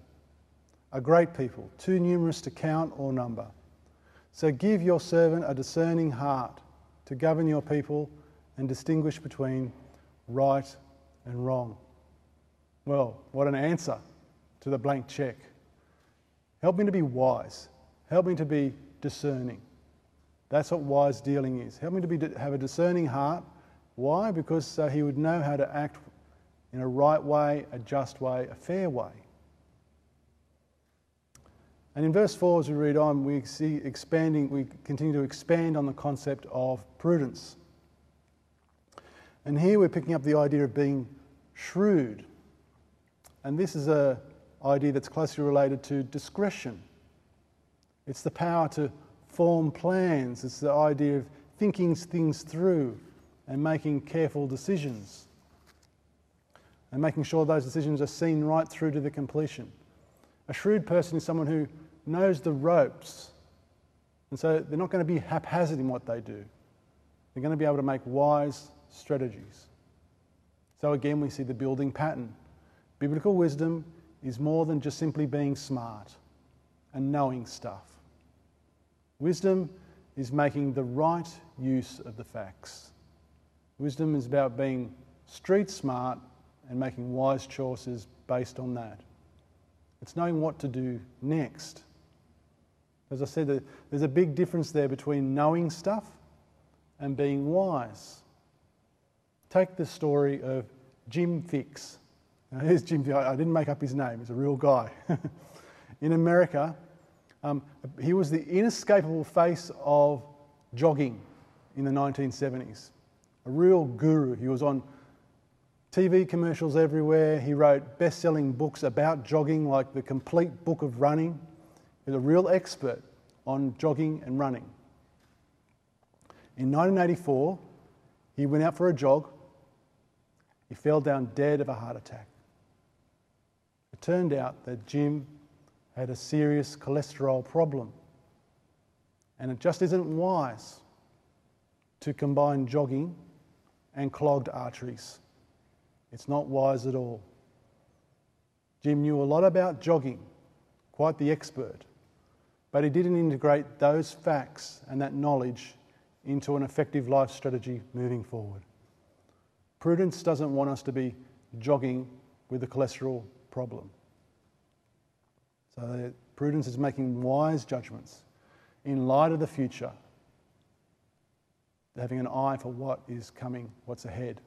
a 0.94 1.02
great 1.02 1.34
people, 1.34 1.70
too 1.78 2.00
numerous 2.00 2.42
to 2.42 2.52
count 2.52 2.94
or 2.98 3.12
number. 3.12 3.48
So 4.32 4.52
give 4.52 4.82
your 4.82 5.00
servant 5.00 5.44
a 5.48 5.54
discerning 5.54 6.12
heart 6.12 6.62
to 7.06 7.16
govern 7.16 7.48
your 7.48 7.62
people 7.62 8.10
and 8.58 8.68
distinguish 8.70 9.18
between 9.20 9.72
right 10.30 10.76
and 11.26 11.46
wrong. 11.46 11.76
Well, 12.86 13.22
what 13.32 13.48
an 13.48 13.56
answer 13.56 13.98
to 14.62 14.70
the 14.70 14.78
blank 14.78 15.08
check. 15.08 15.38
Help 16.62 16.78
me 16.78 16.86
to 16.86 16.92
be 16.92 17.02
wise. 17.02 17.70
Help 18.10 18.26
me 18.26 18.36
to 18.36 18.46
be 18.46 18.74
discerning. 19.02 19.62
That's 20.50 20.72
what 20.72 20.82
wise 20.82 21.22
dealing 21.22 21.62
is. 21.62 21.78
Help 21.78 21.94
me 21.94 22.02
to 22.02 22.08
be, 22.08 22.18
have 22.38 22.54
a 22.54 22.58
discerning 22.58 23.06
heart. 23.06 23.44
Why? 23.96 24.32
Because 24.32 24.80
uh, 24.80 24.88
he 24.88 25.04
would 25.04 25.18
know 25.18 25.42
how 25.42 25.56
to 25.56 25.76
act 25.76 25.98
in 26.74 26.82
a 26.82 26.88
right 26.88 27.22
way, 27.22 27.66
a 27.72 27.80
just 27.80 28.22
way, 28.22 28.48
a 28.50 28.56
fair 28.56 28.90
way. 28.90 29.12
And 31.96 32.06
in 32.06 32.14
verse 32.14 32.36
4, 32.36 32.62
as 32.62 32.70
we 32.70 32.76
read 32.76 32.98
on, 32.98 33.26
we 33.26 33.42
see 33.42 33.76
expanding, 33.84 34.50
we 34.50 34.68
continue 34.84 35.14
to 35.14 35.22
expand 35.22 35.76
on 35.76 35.86
the 35.86 35.94
concept 35.94 36.46
of 36.52 36.84
prudence. 36.98 37.58
And 39.46 39.60
here 39.60 39.80
we're 39.80 39.90
picking 39.90 40.14
up 40.14 40.24
the 40.24 40.36
idea 40.38 40.64
of 40.64 40.74
being 40.74 41.08
shrewd. 41.54 42.26
And 43.44 43.58
this 43.58 43.76
is 43.76 43.88
an 43.88 44.18
idea 44.66 44.92
that's 44.92 45.10
closely 45.10 45.44
related 45.44 45.82
to 45.84 46.04
discretion. 46.04 46.82
It's 48.08 48.22
the 48.22 48.32
power 48.32 48.68
to 48.70 48.92
form 49.30 49.72
plans, 49.72 50.44
it's 50.44 50.60
the 50.60 50.72
idea 50.72 51.18
of 51.18 51.26
thinking 51.58 51.96
things 51.96 52.44
through 52.44 52.98
and 53.48 53.64
making 53.64 54.02
careful 54.02 54.48
decisions. 54.48 55.26
And 56.92 57.02
making 57.02 57.24
sure 57.24 57.46
those 57.46 57.64
decisions 57.64 58.02
are 58.02 58.08
seen 58.08 58.44
right 58.44 58.68
through 58.68 58.92
to 58.92 59.00
the 59.00 59.12
completion. 59.12 59.72
A 60.48 60.54
shrewd 60.54 60.88
person 60.88 61.18
is 61.18 61.24
someone 61.24 61.46
who 61.46 61.68
knows 62.08 62.42
the 62.42 62.52
ropes. 62.52 63.32
And 64.32 64.40
so 64.40 64.60
they're 64.60 64.78
not 64.78 64.90
going 64.90 65.06
to 65.06 65.14
be 65.14 65.20
haphazard 65.20 65.80
in 65.80 65.88
what 65.88 66.06
they 66.06 66.20
do. 66.20 66.44
They're 67.34 67.42
going 67.42 67.52
to 67.52 67.58
be 67.58 67.66
able 67.66 67.78
to 67.78 67.84
make 67.84 68.02
wise 68.06 68.72
strategies. 68.92 69.68
So 70.80 70.94
again, 70.94 71.20
we 71.20 71.30
see 71.30 71.44
the 71.44 71.54
building 71.54 71.92
pattern. 71.92 72.34
Biblical 73.00 73.36
wisdom 73.36 73.86
is 74.24 74.40
more 74.40 74.66
than 74.66 74.82
just 74.82 74.98
simply 74.98 75.26
being 75.26 75.56
smart 75.56 76.12
and 76.94 77.12
knowing 77.12 77.46
stuff. 77.46 77.86
Wisdom 79.20 79.70
is 80.18 80.32
making 80.32 80.74
the 80.74 80.84
right 80.84 81.28
use 81.58 82.00
of 82.00 82.18
the 82.18 82.24
facts. 82.24 82.92
Wisdom 83.78 84.16
is 84.16 84.26
about 84.26 84.58
being 84.58 84.94
street 85.26 85.70
smart 85.70 86.20
and 86.70 86.80
making 86.80 87.14
wise 87.14 87.48
choices 87.48 88.08
based 88.28 88.60
on 88.60 88.74
that. 88.74 89.02
It's 90.02 90.16
knowing 90.16 90.40
what 90.42 90.60
to 90.60 90.68
do 90.68 91.00
next. 91.22 91.84
As 93.12 93.22
I 93.22 93.26
said, 93.26 93.64
there's 93.90 94.04
a 94.04 94.08
big 94.08 94.36
difference 94.36 94.72
there 94.72 94.88
between 94.88 95.34
knowing 95.34 95.70
stuff 95.70 96.06
and 97.00 97.18
being 97.18 97.48
wise. 97.48 98.22
Take 99.50 99.76
the 99.76 99.86
story 99.86 100.42
of 100.44 100.66
Jim 101.10 101.42
Fixx. 101.42 101.98
Now, 102.52 102.60
here's 102.60 102.84
Jim 102.84 103.04
Fixx. 103.04 103.16
I 103.16 103.36
didn't 103.36 103.54
make 103.54 103.68
up 103.68 103.82
his 103.82 103.96
name, 103.96 104.20
he's 104.20 104.30
a 104.30 104.36
real 104.36 104.56
guy. 104.56 104.92
In 106.02 106.14
America, 106.14 106.76
um, 107.44 107.64
he 108.00 108.14
was 108.14 108.30
the 108.30 108.46
inescapable 108.46 109.24
face 109.24 109.72
of 109.84 110.22
jogging 110.76 111.20
in 111.76 111.84
the 111.84 111.92
1970s. 111.92 112.92
A 113.46 113.50
real 113.50 113.86
guru. 113.86 114.36
He 114.36 114.48
was 114.48 114.62
on 114.62 114.84
TV 115.92 116.28
commercials 116.28 116.76
everywhere. 116.76 117.40
He 117.40 117.54
wrote 117.54 117.98
best 117.98 118.20
selling 118.20 118.52
books 118.52 118.84
about 118.84 119.26
jogging, 119.26 119.68
like 119.68 119.94
The 119.94 120.02
Complete 120.02 120.64
Book 120.64 120.84
of 120.84 121.02
Running. 121.02 121.40
He's 122.06 122.14
a 122.14 122.20
real 122.20 122.50
expert 122.50 123.02
on 123.48 123.74
jogging 123.78 124.22
and 124.26 124.38
running. 124.38 124.66
In 126.58 126.72
1984, 126.72 127.58
he 128.36 128.46
went 128.46 128.64
out 128.64 128.76
for 128.76 128.90
a 128.90 128.94
jog 128.94 129.30
he 130.70 130.76
fell 130.76 131.02
down 131.02 131.32
dead 131.36 131.60
of 131.60 131.68
a 131.68 131.74
heart 131.74 131.98
attack. 131.98 132.28
It 133.92 134.02
turned 134.02 134.34
out 134.34 134.64
that 134.66 134.86
Jim 134.86 135.26
had 135.96 136.10
a 136.10 136.16
serious 136.16 136.78
cholesterol 136.78 137.44
problem. 137.44 137.92
And 139.40 139.52
it 139.52 139.60
just 139.60 139.82
isn't 139.82 140.06
wise 140.06 140.80
to 142.02 142.14
combine 142.14 142.68
jogging 142.68 143.16
and 143.96 144.12
clogged 144.12 144.48
arteries. 144.54 145.20
It's 146.14 146.28
not 146.28 146.48
wise 146.48 146.86
at 146.86 146.96
all. 146.96 147.22
Jim 148.82 149.02
knew 149.02 149.22
a 149.22 149.24
lot 149.24 149.44
about 149.44 149.82
jogging, 149.82 150.20
quite 150.94 151.18
the 151.18 151.30
expert, 151.30 151.84
but 152.72 152.84
he 152.84 152.90
didn't 152.90 153.18
integrate 153.18 153.80
those 153.80 154.12
facts 154.12 154.82
and 154.88 155.02
that 155.02 155.14
knowledge 155.14 155.76
into 156.26 156.56
an 156.56 156.64
effective 156.64 157.10
life 157.10 157.32
strategy 157.32 157.82
moving 157.94 158.24
forward. 158.24 158.62
Prudence 159.80 160.22
doesn't 160.24 160.54
want 160.54 160.70
us 160.70 160.82
to 160.84 160.92
be 160.92 161.16
jogging 161.58 162.08
with 162.50 162.64
a 162.64 162.68
cholesterol 162.68 163.24
problem. 163.52 163.90
So, 165.76 166.12
prudence 166.36 166.68
is 166.68 166.78
making 166.78 167.22
wise 167.22 167.64
judgments 167.66 168.24
in 168.86 169.08
light 169.08 169.32
of 169.32 169.40
the 169.40 169.48
future, 169.48 169.92
having 171.96 172.20
an 172.20 172.28
eye 172.28 172.58
for 172.58 172.72
what 172.72 173.02
is 173.08 173.30
coming, 173.30 173.72
what's 173.86 174.06
ahead. 174.06 174.42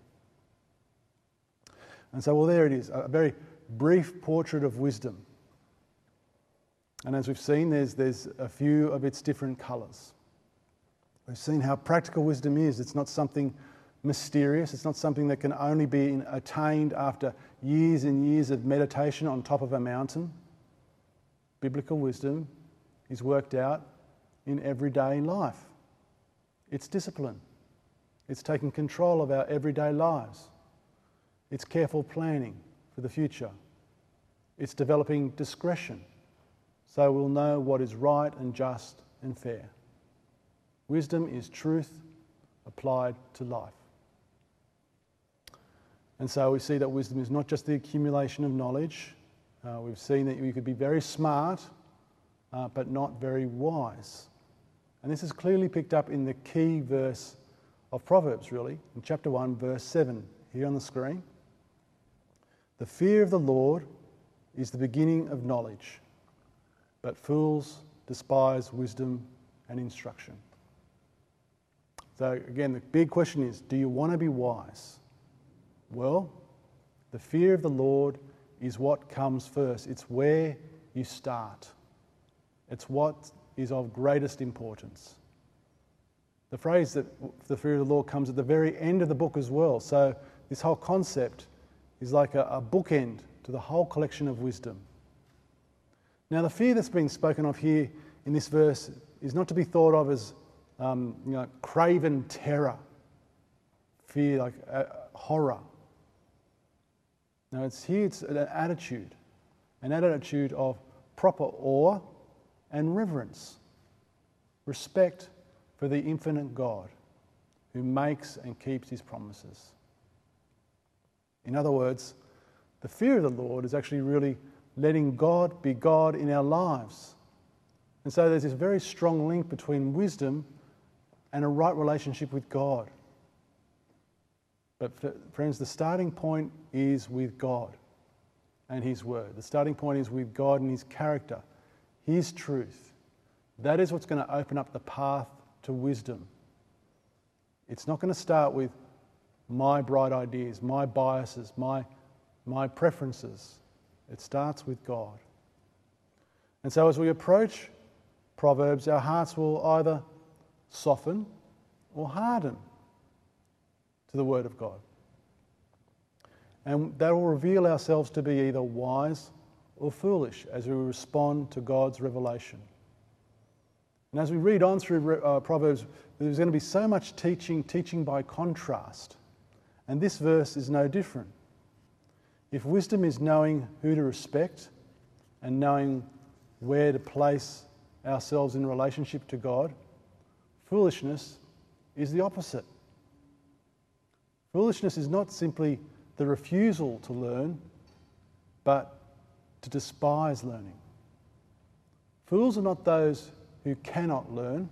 And 2.13 2.23
so, 2.23 2.35
well, 2.35 2.47
there 2.47 2.67
it 2.67 2.73
is 2.73 2.91
a 2.93 3.09
very 3.09 3.33
brief 3.71 4.21
portrait 4.21 4.65
of 4.65 4.79
wisdom. 4.79 5.25
And 7.05 7.17
as 7.17 7.27
we've 7.27 7.41
seen, 7.41 7.71
there's, 7.71 7.95
there's 7.95 8.29
a 8.39 8.49
few 8.49 8.89
of 8.89 9.05
its 9.05 9.23
different 9.23 9.59
colours. 9.59 10.13
We've 11.27 11.39
seen 11.39 11.61
how 11.61 11.77
practical 11.77 12.25
wisdom 12.25 12.57
is. 12.57 12.81
It's 12.81 12.95
not 12.95 13.09
something 13.09 13.55
mysterious. 14.03 14.75
It's 14.75 14.85
not 14.85 14.97
something 14.97 15.29
that 15.29 15.39
can 15.39 15.53
only 15.53 15.87
be 15.87 16.21
attained 16.29 16.93
after 16.93 17.35
years 17.63 18.05
and 18.05 18.27
years 18.27 18.51
of 18.51 18.65
meditation 18.65 19.27
on 19.27 19.43
top 19.43 19.63
of 19.63 19.73
a 19.73 19.81
mountain. 19.81 20.33
Biblical 21.61 21.99
wisdom 21.99 22.49
is 23.11 23.23
worked 23.23 23.55
out 23.55 23.87
in 24.47 24.63
everyday 24.63 25.21
life. 25.21 25.65
It's 26.71 26.89
discipline. 26.89 27.41
It's 28.29 28.43
taking 28.43 28.73
control 28.73 29.23
of 29.23 29.31
our 29.31 29.47
everyday 29.47 29.93
lives. 29.93 30.49
It's 31.51 31.65
careful 31.65 32.03
planning 32.03 32.59
for 32.95 33.03
the 33.03 33.09
future. 33.09 33.51
It's 34.59 34.75
developing 34.75 35.31
discretion 35.31 36.05
so 36.95 37.11
we'll 37.11 37.29
know 37.29 37.59
what 37.59 37.81
is 37.81 37.95
right 37.95 38.37
and 38.39 38.55
just 38.55 39.01
and 39.23 39.39
fair. 39.39 39.71
Wisdom 40.89 41.27
is 41.27 41.49
truth 41.49 42.01
applied 42.67 43.15
to 43.35 43.45
life. 43.45 43.73
And 46.23 46.31
so 46.31 46.53
we 46.53 46.61
see 46.61 46.79
that 46.79 46.89
wisdom 46.89 47.21
is 47.21 47.33
not 47.33 47.49
just 47.49 47.67
the 47.67 47.75
accumulation 47.75 48.45
of 48.45 48.53
knowledge. 48.53 49.17
Uh, 49.67 49.81
we've 49.81 49.99
seen 49.99 50.25
that 50.27 50.37
you 50.37 50.53
could 50.53 50.63
be 50.63 50.73
very 50.73 51.03
smart, 51.03 51.61
uh, 52.53 52.69
but 52.69 52.89
not 52.89 53.21
very 53.21 53.47
wise. 53.47 54.29
And 55.03 55.11
this 55.11 55.25
is 55.25 55.33
clearly 55.33 55.69
picked 55.69 55.93
up 55.93 56.11
in 56.11 56.25
the 56.25 56.35
key 56.35 56.79
verse 56.79 57.37
of 57.93 58.05
Proverbs, 58.05 58.53
really, 58.53 58.79
in 58.95 59.03
chapter 59.03 59.33
1, 59.33 59.57
verse 59.57 59.83
7, 59.83 60.23
here 60.53 60.65
on 60.65 60.75
the 60.75 60.81
screen. 60.81 61.25
The 62.79 62.87
fear 62.87 63.25
of 63.25 63.31
the 63.31 63.41
Lord 63.41 63.85
is 64.57 64.71
the 64.71 64.79
beginning 64.79 65.29
of 65.29 65.45
knowledge, 65.45 65.99
but 67.03 67.17
fools 67.17 67.79
despise 68.07 68.73
wisdom 68.73 69.27
and 69.69 69.81
instruction. 69.81 70.35
So, 72.17 72.31
again, 72.47 72.73
the 72.75 72.81
big 72.93 73.11
question 73.11 73.43
is 73.43 73.61
do 73.63 73.77
you 73.77 73.89
want 73.89 74.13
to 74.13 74.19
be 74.19 74.29
wise? 74.29 75.01
Well, 75.93 76.31
the 77.11 77.19
fear 77.19 77.55
of 77.55 77.63
the 77.63 77.71
Lord 77.71 78.19
is 78.61 78.79
what 78.79 79.09
comes 79.09 79.47
first, 79.47 79.87
it's 79.87 80.03
where 80.03 80.57
you 80.95 81.05
start, 81.05 81.69
it's 82.71 82.89
what 82.89 83.31
is 83.57 83.71
of 83.71 83.93
greatest 83.93 84.41
importance. 84.41 85.17
The 86.51 86.59
phrase 86.59 86.93
that 86.95 87.07
the 87.49 87.57
fear 87.57 87.75
of 87.75 87.87
the 87.87 87.93
Lord 87.93 88.07
comes 88.07 88.29
at 88.29 88.37
the 88.37 88.43
very 88.43 88.79
end 88.79 89.03
of 89.03 89.09
the 89.09 89.15
book 89.15 89.37
as 89.37 89.51
well. 89.51 89.81
So, 89.81 90.15
this 90.49 90.61
whole 90.61 90.77
concept 90.77 91.47
is 92.01 92.13
like 92.13 92.35
a, 92.35 92.43
a 92.43 92.61
bookend 92.61 93.21
to 93.45 93.53
the 93.53 93.59
whole 93.59 93.87
collection 93.87 94.29
of 94.29 94.41
wisdom. 94.41 94.79
Now, 96.31 96.43
the 96.43 96.51
fear 96.51 96.75
that's 96.75 96.89
being 96.89 97.09
spoken 97.09 97.47
of 97.47 97.57
here 97.57 97.91
in 98.27 98.33
this 98.33 98.49
verse 98.49 98.91
is 99.21 99.35
not 99.35 99.49
to 99.49 99.55
be 99.55 99.65
thought 99.65 99.95
of 99.95 100.11
as 100.11 100.35
um, 100.79 101.17
you 101.27 101.33
know, 101.33 101.47
craven 101.63 102.25
terror, 102.25 102.77
fear, 104.07 104.39
like 104.39 104.55
uh, 104.71 104.85
horror. 105.15 105.59
No, 107.53 107.65
it's 107.65 107.85
here, 107.85 108.07
it's 108.07 108.23
an 108.23 108.39
attitude, 108.39 109.15
an 109.83 109.93
attitude 109.93 110.55
of 110.55 110.79
proper 111.17 111.45
awe 111.45 112.01
and 112.73 112.97
reverence, 112.97 113.59
respect 114.65 115.29
for 115.77 115.87
the 115.87 115.99
infinite 115.99 116.55
God 116.55 116.89
who 117.75 117.83
makes 117.83 118.39
and 118.39 118.59
keeps 118.59 118.89
his 118.89 119.03
promises. 119.03 119.73
In 121.45 121.55
other 121.55 121.71
words, 121.71 122.15
the 122.81 122.89
fear 122.89 123.19
of 123.19 123.23
the 123.23 123.31
Lord 123.31 123.65
is 123.65 123.75
actually 123.75 124.01
really 124.01 124.37
letting 124.77 125.17
God 125.17 125.61
be 125.61 125.75
God 125.75 126.15
in 126.15 126.31
our 126.31 126.43
lives. 126.43 127.15
And 128.05 128.13
so 128.13 128.31
there's 128.31 128.43
this 128.43 128.53
very 128.53 128.81
strong 128.81 129.29
link 129.29 129.49
between 129.49 129.93
wisdom 129.93 130.45
and 131.33 131.45
a 131.45 131.49
right 131.49 131.75
relationship 131.75 132.33
with 132.33 132.49
God. 132.49 132.91
But 134.83 135.15
friends, 135.33 135.61
the 135.61 135.67
starting 135.67 136.11
point 136.11 136.51
is 136.73 137.09
with 137.09 137.39
God 137.39 137.77
and 138.69 138.83
His 138.83 139.05
Word. 139.05 139.37
The 139.37 139.43
starting 139.43 139.77
point 139.77 140.01
is 140.01 140.11
with 140.11 140.35
God 140.35 140.61
and 140.61 140.69
His 140.69 140.83
character, 140.83 141.41
His 142.05 142.33
truth. 142.33 142.93
That 143.61 143.79
is 143.79 143.93
what's 143.93 144.07
going 144.07 144.25
to 144.25 144.35
open 144.35 144.59
up 144.59 144.73
the 144.73 144.81
path 144.81 145.29
to 145.63 145.73
wisdom. 145.73 146.27
It's 147.69 147.87
not 147.87 148.01
going 148.01 148.13
to 148.13 148.19
start 148.19 148.55
with 148.55 148.73
my 149.49 149.81
bright 149.81 150.11
ideas, 150.11 150.63
my 150.63 150.85
biases, 150.85 151.53
my, 151.57 151.85
my 152.45 152.67
preferences. 152.67 153.61
It 154.11 154.21
starts 154.21 154.67
with 154.67 154.85
God. 154.85 155.17
And 156.65 156.73
so 156.73 156.89
as 156.89 156.99
we 156.99 157.11
approach 157.11 157.69
Proverbs, 158.37 158.89
our 158.89 158.99
hearts 158.99 159.37
will 159.37 159.65
either 159.65 160.03
soften 160.71 161.25
or 161.95 162.09
harden 162.09 162.57
to 164.13 164.17
the 164.19 164.25
Word 164.25 164.47
of 164.47 164.57
God. 164.57 164.79
And 166.65 166.97
that 166.99 167.11
will 167.11 167.27
reveal 167.27 167.67
ourselves 167.67 168.11
to 168.11 168.23
be 168.23 168.41
either 168.43 168.63
wise 168.63 169.31
or 169.77 169.91
foolish 169.91 170.47
as 170.53 170.67
we 170.67 170.75
respond 170.75 171.51
to 171.51 171.61
God's 171.61 172.01
revelation. 172.01 172.61
And 174.13 174.21
as 174.21 174.31
we 174.31 174.37
read 174.37 174.63
on 174.63 174.79
through 174.79 175.23
uh, 175.23 175.41
Proverbs, 175.41 175.87
there's 176.19 176.37
going 176.37 176.49
to 176.49 176.53
be 176.53 176.61
so 176.61 176.87
much 176.87 177.17
teaching, 177.17 177.65
teaching 177.65 178.05
by 178.05 178.23
contrast. 178.23 179.17
And 179.89 180.01
this 180.01 180.19
verse 180.19 180.57
is 180.57 180.69
no 180.69 180.87
different. 180.87 181.29
If 182.53 182.67
wisdom 182.67 183.05
is 183.05 183.19
knowing 183.19 183.67
who 183.81 183.95
to 183.95 184.03
respect 184.03 184.69
and 185.41 185.59
knowing 185.59 186.05
where 186.61 186.93
to 186.93 186.99
place 186.99 187.63
ourselves 188.05 188.55
in 188.55 188.67
relationship 188.67 189.27
to 189.29 189.39
God, 189.39 189.73
foolishness 190.67 191.39
is 191.97 192.13
the 192.13 192.21
opposite. 192.21 192.65
Foolishness 194.53 194.99
is 194.99 195.09
not 195.09 195.33
simply 195.33 195.79
the 196.17 196.27
refusal 196.27 196.99
to 197.01 197.13
learn, 197.13 197.59
but 198.65 198.99
to 199.63 199.71
despise 199.71 200.45
learning. 200.45 200.75
Fools 202.27 202.59
are 202.59 202.63
not 202.63 202.85
those 202.85 203.31
who 203.65 203.75
cannot 203.77 204.33
learn, 204.33 204.69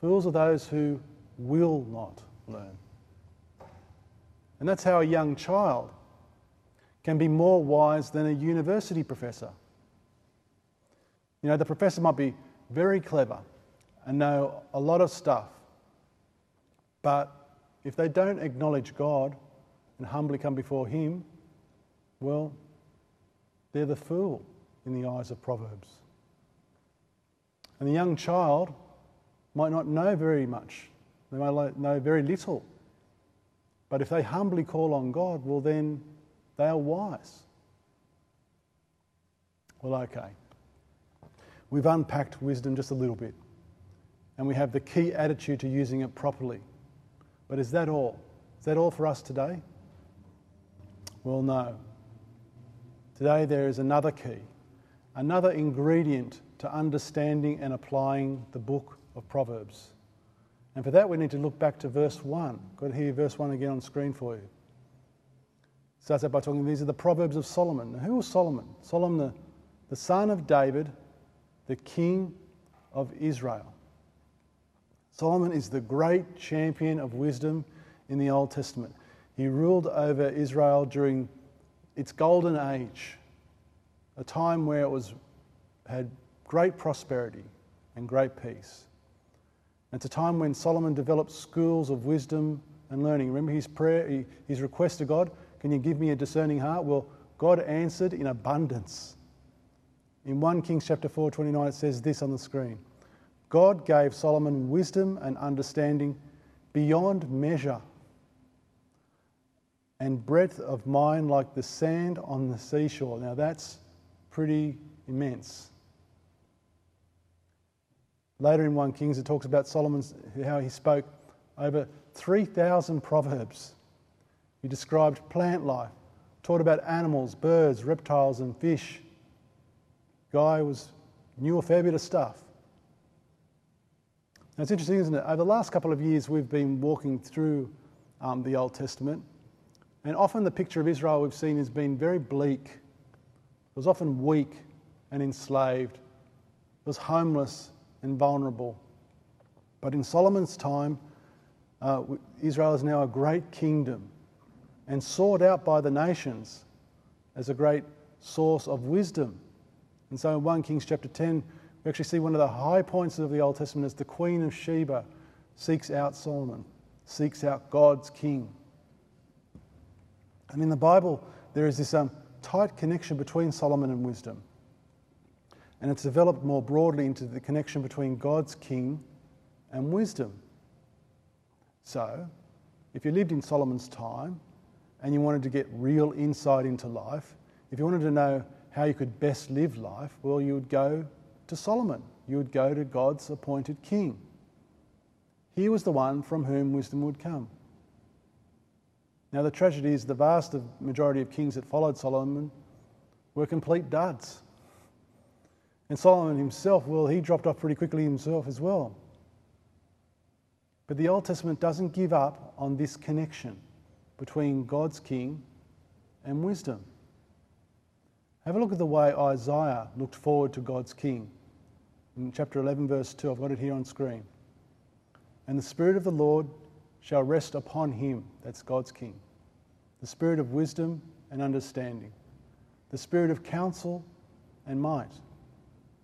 fools 0.00 0.26
are 0.26 0.32
those 0.32 0.66
who 0.66 1.00
will 1.38 1.86
not 1.90 2.22
learn. 2.46 2.76
And 4.60 4.68
that's 4.68 4.82
how 4.82 5.00
a 5.00 5.04
young 5.04 5.36
child 5.36 5.90
can 7.04 7.16
be 7.16 7.28
more 7.28 7.62
wise 7.62 8.10
than 8.10 8.26
a 8.26 8.32
university 8.32 9.02
professor. 9.02 9.50
You 11.42 11.48
know, 11.48 11.56
the 11.56 11.64
professor 11.64 12.00
might 12.00 12.16
be 12.16 12.34
very 12.70 13.00
clever 13.00 13.38
and 14.04 14.18
know 14.18 14.62
a 14.74 14.80
lot 14.80 15.00
of 15.00 15.10
stuff, 15.10 15.46
but 17.02 17.37
if 17.88 17.96
they 17.96 18.06
don't 18.06 18.38
acknowledge 18.40 18.94
God 18.94 19.34
and 19.96 20.06
humbly 20.06 20.36
come 20.36 20.54
before 20.54 20.86
Him, 20.86 21.24
well, 22.20 22.52
they're 23.72 23.86
the 23.86 23.96
fool 23.96 24.44
in 24.84 25.00
the 25.00 25.08
eyes 25.08 25.30
of 25.30 25.40
Proverbs. 25.40 25.88
And 27.80 27.88
the 27.88 27.92
young 27.94 28.14
child 28.14 28.74
might 29.54 29.72
not 29.72 29.86
know 29.86 30.14
very 30.16 30.44
much, 30.44 30.90
they 31.32 31.38
might 31.38 31.78
know 31.78 31.98
very 31.98 32.22
little. 32.22 32.62
But 33.88 34.02
if 34.02 34.10
they 34.10 34.20
humbly 34.20 34.64
call 34.64 34.92
on 34.92 35.10
God, 35.10 35.42
well, 35.42 35.62
then 35.62 36.02
they 36.58 36.66
are 36.66 36.76
wise. 36.76 37.38
Well, 39.80 40.02
okay. 40.02 40.28
We've 41.70 41.86
unpacked 41.86 42.42
wisdom 42.42 42.76
just 42.76 42.90
a 42.90 42.94
little 42.94 43.16
bit, 43.16 43.32
and 44.36 44.46
we 44.46 44.54
have 44.56 44.72
the 44.72 44.80
key 44.80 45.14
attitude 45.14 45.60
to 45.60 45.68
using 45.68 46.02
it 46.02 46.14
properly. 46.14 46.60
But 47.48 47.58
is 47.58 47.70
that 47.72 47.88
all? 47.88 48.18
Is 48.60 48.66
that 48.66 48.76
all 48.76 48.90
for 48.90 49.06
us 49.06 49.22
today? 49.22 49.62
Well, 51.24 51.42
no. 51.42 51.76
Today 53.16 53.46
there 53.46 53.68
is 53.68 53.78
another 53.78 54.12
key, 54.12 54.38
another 55.16 55.50
ingredient 55.50 56.40
to 56.58 56.72
understanding 56.72 57.58
and 57.60 57.72
applying 57.72 58.44
the 58.52 58.58
book 58.58 58.98
of 59.16 59.28
Proverbs. 59.28 59.90
And 60.74 60.84
for 60.84 60.90
that, 60.92 61.08
we 61.08 61.16
need 61.16 61.30
to 61.32 61.38
look 61.38 61.58
back 61.58 61.78
to 61.80 61.88
verse 61.88 62.24
1. 62.24 62.60
Got 62.76 62.88
to 62.88 62.94
hear 62.94 63.12
verse 63.12 63.38
1 63.38 63.50
again 63.50 63.70
on 63.70 63.80
screen 63.80 64.12
for 64.12 64.36
you. 64.36 64.48
Starts 65.98 66.22
out 66.22 66.32
by 66.32 66.40
talking, 66.40 66.64
these 66.64 66.80
are 66.80 66.86
the 66.86 66.94
Proverbs 66.94 67.34
of 67.34 67.44
Solomon. 67.44 67.92
Now, 67.92 67.98
who 67.98 68.16
was 68.16 68.26
Solomon? 68.26 68.64
Solomon, 68.80 69.18
the, 69.18 69.34
the 69.88 69.96
son 69.96 70.30
of 70.30 70.46
David, 70.46 70.90
the 71.66 71.76
king 71.76 72.32
of 72.92 73.12
Israel. 73.20 73.74
Solomon 75.18 75.50
is 75.50 75.68
the 75.68 75.80
great 75.80 76.36
champion 76.36 77.00
of 77.00 77.14
wisdom 77.14 77.64
in 78.08 78.18
the 78.18 78.30
Old 78.30 78.52
Testament. 78.52 78.94
He 79.36 79.48
ruled 79.48 79.88
over 79.88 80.28
Israel 80.28 80.84
during 80.84 81.28
its 81.96 82.12
golden 82.12 82.56
age, 82.56 83.18
a 84.16 84.22
time 84.22 84.64
where 84.64 84.82
it 84.82 84.88
was, 84.88 85.14
had 85.88 86.08
great 86.46 86.76
prosperity 86.76 87.42
and 87.96 88.08
great 88.08 88.40
peace. 88.40 88.84
It's 89.92 90.04
a 90.04 90.08
time 90.08 90.38
when 90.38 90.54
Solomon 90.54 90.94
developed 90.94 91.32
schools 91.32 91.90
of 91.90 92.04
wisdom 92.04 92.62
and 92.90 93.02
learning. 93.02 93.28
Remember 93.28 93.50
his 93.50 93.66
prayer, 93.66 94.24
his 94.46 94.60
request 94.60 94.98
to 94.98 95.04
God, 95.04 95.32
Can 95.58 95.72
you 95.72 95.78
give 95.78 95.98
me 95.98 96.10
a 96.10 96.16
discerning 96.16 96.60
heart? 96.60 96.84
Well, 96.84 97.08
God 97.38 97.58
answered 97.60 98.12
in 98.12 98.28
abundance. 98.28 99.16
In 100.26 100.40
1 100.40 100.62
Kings 100.62 100.86
chapter 100.86 101.08
4, 101.08 101.32
29, 101.32 101.66
it 101.66 101.74
says 101.74 102.00
this 102.00 102.22
on 102.22 102.30
the 102.30 102.38
screen 102.38 102.78
God 103.48 103.86
gave 103.86 104.14
Solomon 104.14 104.68
wisdom 104.68 105.18
and 105.22 105.36
understanding 105.38 106.16
beyond 106.72 107.28
measure, 107.30 107.80
and 110.00 110.24
breadth 110.24 110.60
of 110.60 110.86
mind 110.86 111.30
like 111.30 111.54
the 111.54 111.62
sand 111.62 112.18
on 112.22 112.48
the 112.48 112.58
seashore. 112.58 113.18
Now 113.18 113.34
that's 113.34 113.78
pretty 114.30 114.76
immense. 115.08 115.70
Later 118.38 118.64
in 118.64 118.74
1 118.74 118.92
Kings, 118.92 119.18
it 119.18 119.24
talks 119.24 119.46
about 119.46 119.66
Solomon's, 119.66 120.14
how 120.44 120.60
he 120.60 120.68
spoke 120.68 121.04
over 121.56 121.88
3,000 122.14 123.00
proverbs. 123.00 123.74
He 124.62 124.68
described 124.68 125.26
plant 125.30 125.66
life, 125.66 125.90
taught 126.44 126.60
about 126.60 126.84
animals, 126.86 127.34
birds, 127.34 127.82
reptiles, 127.82 128.38
and 128.38 128.56
fish. 128.56 129.00
Guy 130.32 130.62
was 130.62 130.90
knew 131.38 131.58
a 131.58 131.62
fair 131.62 131.82
bit 131.82 131.94
of 131.94 132.00
stuff. 132.00 132.44
Now 134.58 134.62
it's 134.62 134.72
interesting, 134.72 134.98
isn't 134.98 135.14
it? 135.14 135.22
Over 135.24 135.36
the 135.36 135.44
last 135.44 135.70
couple 135.70 135.92
of 135.92 136.00
years, 136.02 136.28
we've 136.28 136.48
been 136.48 136.80
walking 136.80 137.20
through 137.20 137.70
um, 138.20 138.42
the 138.42 138.56
Old 138.56 138.74
Testament, 138.74 139.22
and 140.02 140.16
often 140.16 140.42
the 140.42 140.50
picture 140.50 140.80
of 140.80 140.88
Israel 140.88 141.22
we've 141.22 141.32
seen 141.32 141.56
has 141.58 141.70
been 141.70 141.96
very 141.96 142.18
bleak. 142.18 142.64
It 142.64 143.76
was 143.76 143.86
often 143.86 144.20
weak 144.20 144.56
and 145.12 145.22
enslaved. 145.22 145.94
It 145.94 146.86
was 146.86 146.96
homeless 146.96 147.70
and 148.02 148.18
vulnerable. 148.18 148.76
But 149.80 149.94
in 149.94 150.02
Solomon's 150.02 150.56
time, 150.56 150.98
Uh, 151.80 152.02
Israel 152.42 152.74
is 152.74 152.82
now 152.82 153.04
a 153.04 153.06
great 153.06 153.48
kingdom 153.52 154.02
and 154.88 155.00
sought 155.00 155.40
out 155.40 155.64
by 155.64 155.80
the 155.80 155.90
nations 155.90 156.64
as 157.36 157.50
a 157.50 157.54
great 157.54 157.84
source 158.18 158.66
of 158.66 158.86
wisdom. 158.86 159.38
And 160.10 160.18
so 160.18 160.36
in 160.36 160.42
1 160.42 160.62
Kings 160.64 160.84
chapter 160.84 161.06
10, 161.06 161.44
we 161.88 161.90
actually 161.90 162.04
see 162.04 162.18
one 162.18 162.34
of 162.34 162.38
the 162.38 162.46
high 162.46 162.82
points 162.82 163.18
of 163.18 163.30
the 163.30 163.38
Old 163.38 163.56
Testament 163.56 163.86
as 163.86 163.94
the 163.94 164.04
Queen 164.04 164.44
of 164.44 164.54
Sheba 164.54 165.06
seeks 165.56 165.90
out 165.90 166.14
Solomon, 166.14 166.62
seeks 167.06 167.44
out 167.44 167.70
God's 167.70 168.10
king. 168.10 168.46
And 170.50 170.62
in 170.62 170.68
the 170.68 170.76
Bible, 170.76 171.26
there 171.54 171.66
is 171.66 171.78
this 171.78 171.94
um, 171.94 172.10
tight 172.42 172.76
connection 172.76 173.16
between 173.16 173.50
Solomon 173.50 173.88
and 173.88 174.04
wisdom. 174.04 174.42
And 175.80 175.90
it's 175.90 176.02
developed 176.02 176.44
more 176.44 176.60
broadly 176.60 177.06
into 177.06 177.24
the 177.24 177.40
connection 177.40 177.80
between 177.80 178.18
God's 178.18 178.54
king 178.54 179.02
and 179.72 179.90
wisdom. 179.90 180.34
So, 181.84 182.28
if 182.92 183.06
you 183.06 183.12
lived 183.12 183.32
in 183.32 183.40
Solomon's 183.40 183.88
time 183.88 184.38
and 185.02 185.14
you 185.14 185.22
wanted 185.22 185.42
to 185.44 185.48
get 185.48 185.66
real 185.72 186.12
insight 186.18 186.66
into 186.66 186.86
life, 186.86 187.34
if 187.72 187.78
you 187.78 187.86
wanted 187.86 188.02
to 188.02 188.10
know 188.10 188.44
how 188.72 188.84
you 188.84 188.92
could 188.92 189.18
best 189.20 189.50
live 189.50 189.78
life, 189.78 190.12
well, 190.22 190.38
you 190.38 190.52
would 190.52 190.68
go 190.68 191.06
to 191.48 191.56
Solomon. 191.56 192.02
You 192.26 192.36
would 192.36 192.52
go 192.52 192.74
to 192.74 192.84
God's 192.84 193.28
appointed 193.30 193.80
king. 193.82 194.18
He 195.54 195.68
was 195.68 195.82
the 195.82 195.92
one 195.92 196.22
from 196.22 196.44
whom 196.44 196.72
wisdom 196.72 197.02
would 197.02 197.18
come. 197.18 197.48
Now, 199.32 199.42
the 199.42 199.50
tragedy 199.50 199.92
is 199.92 200.06
the 200.06 200.14
vast 200.14 200.54
majority 200.80 201.20
of 201.20 201.30
kings 201.30 201.54
that 201.56 201.64
followed 201.66 201.98
Solomon 201.98 202.50
were 203.34 203.46
complete 203.46 203.90
duds. 203.90 204.42
And 205.90 205.98
Solomon 205.98 206.38
himself, 206.38 206.86
well, 206.86 207.06
he 207.06 207.20
dropped 207.20 207.46
off 207.46 207.58
pretty 207.58 207.74
quickly 207.74 208.04
himself 208.04 208.46
as 208.46 208.60
well. 208.60 208.94
But 210.86 210.96
the 210.96 211.08
Old 211.08 211.24
Testament 211.24 211.60
doesn't 211.60 211.92
give 211.92 212.12
up 212.12 212.54
on 212.56 212.76
this 212.76 212.96
connection 212.96 213.56
between 214.16 214.64
God's 214.64 215.00
king 215.00 215.42
and 216.24 216.42
wisdom. 216.42 216.82
Have 218.44 218.56
a 218.56 218.58
look 218.58 218.72
at 218.72 218.78
the 218.78 218.86
way 218.86 219.12
Isaiah 219.12 219.88
looked 219.96 220.14
forward 220.14 220.52
to 220.54 220.60
God's 220.60 220.94
king. 220.94 221.30
In 222.18 222.32
chapter 222.32 222.58
11, 222.58 222.88
verse 222.88 223.14
2, 223.14 223.30
I've 223.30 223.40
got 223.40 223.52
it 223.52 223.60
here 223.60 223.72
on 223.72 223.84
screen. 223.84 224.24
And 225.46 225.56
the 225.56 225.62
Spirit 225.62 225.96
of 225.96 226.02
the 226.02 226.10
Lord 226.10 226.48
shall 227.00 227.22
rest 227.22 227.54
upon 227.54 227.92
him, 227.92 228.24
that's 228.42 228.60
God's 228.60 228.90
king, 228.90 229.14
the 230.00 230.06
Spirit 230.06 230.40
of 230.40 230.50
wisdom 230.50 231.00
and 231.30 231.40
understanding, 231.40 232.10
the 232.90 232.98
Spirit 232.98 233.30
of 233.30 233.44
counsel 233.44 234.04
and 234.66 234.82
might, 234.82 235.12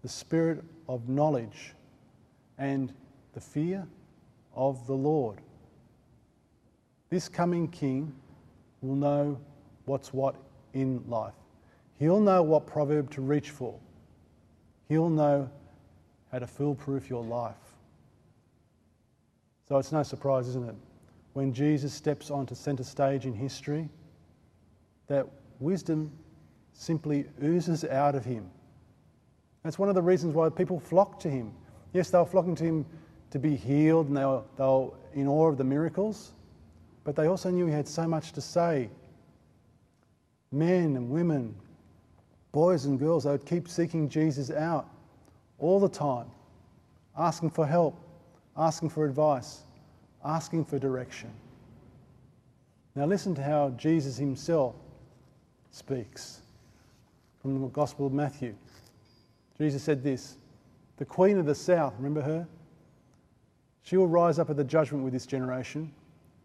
the 0.02 0.08
Spirit 0.08 0.62
of 0.88 1.08
knowledge 1.08 1.74
and 2.58 2.92
the 3.32 3.40
fear 3.40 3.84
of 4.54 4.86
the 4.86 4.94
Lord. 4.94 5.40
This 7.10 7.28
coming 7.28 7.66
king 7.66 8.14
will 8.82 8.94
know 8.94 9.40
what's 9.86 10.12
what 10.12 10.36
in 10.74 11.02
life. 11.08 11.34
He'll 11.98 12.20
know 12.20 12.44
what 12.44 12.68
proverb 12.68 13.10
to 13.10 13.20
reach 13.20 13.50
for. 13.50 13.76
He'll 14.88 15.10
know 15.10 15.50
how 16.34 16.40
to 16.40 16.46
foolproof 16.48 17.08
your 17.08 17.22
life. 17.22 17.54
So 19.68 19.78
it's 19.78 19.92
no 19.92 20.02
surprise, 20.02 20.48
isn't 20.48 20.68
it? 20.68 20.74
When 21.32 21.52
Jesus 21.52 21.94
steps 21.94 22.28
onto 22.28 22.56
centre 22.56 22.82
stage 22.82 23.24
in 23.24 23.32
history, 23.32 23.88
that 25.06 25.28
wisdom 25.60 26.10
simply 26.72 27.26
oozes 27.40 27.84
out 27.84 28.16
of 28.16 28.24
him. 28.24 28.50
That's 29.62 29.78
one 29.78 29.88
of 29.88 29.94
the 29.94 30.02
reasons 30.02 30.34
why 30.34 30.48
people 30.48 30.80
flock 30.80 31.20
to 31.20 31.30
him. 31.30 31.52
Yes, 31.92 32.10
they 32.10 32.18
were 32.18 32.26
flocking 32.26 32.56
to 32.56 32.64
him 32.64 32.86
to 33.30 33.38
be 33.38 33.54
healed 33.54 34.08
and 34.08 34.16
they 34.16 34.24
were, 34.24 34.42
they 34.56 34.64
were 34.64 34.90
in 35.12 35.28
awe 35.28 35.46
of 35.46 35.56
the 35.56 35.62
miracles, 35.62 36.32
but 37.04 37.14
they 37.14 37.28
also 37.28 37.48
knew 37.48 37.66
he 37.66 37.72
had 37.72 37.86
so 37.86 38.08
much 38.08 38.32
to 38.32 38.40
say. 38.40 38.90
Men 40.50 40.96
and 40.96 41.10
women, 41.10 41.54
boys 42.50 42.86
and 42.86 42.98
girls, 42.98 43.22
they 43.22 43.30
would 43.30 43.46
keep 43.46 43.68
seeking 43.68 44.08
Jesus 44.08 44.50
out 44.50 44.88
all 45.58 45.80
the 45.80 45.88
time, 45.88 46.26
asking 47.16 47.50
for 47.50 47.66
help, 47.66 47.98
asking 48.56 48.88
for 48.90 49.04
advice, 49.04 49.60
asking 50.24 50.64
for 50.64 50.78
direction. 50.78 51.30
Now, 52.94 53.06
listen 53.06 53.34
to 53.34 53.42
how 53.42 53.70
Jesus 53.70 54.16
himself 54.16 54.74
speaks 55.70 56.42
from 57.42 57.60
the 57.60 57.68
Gospel 57.68 58.06
of 58.06 58.12
Matthew. 58.12 58.54
Jesus 59.58 59.82
said 59.82 60.02
this 60.02 60.36
The 60.96 61.04
Queen 61.04 61.38
of 61.38 61.46
the 61.46 61.54
South, 61.54 61.94
remember 61.96 62.22
her? 62.22 62.46
She 63.82 63.96
will 63.96 64.06
rise 64.06 64.38
up 64.38 64.48
at 64.48 64.56
the 64.56 64.64
judgment 64.64 65.04
with 65.04 65.12
this 65.12 65.26
generation 65.26 65.92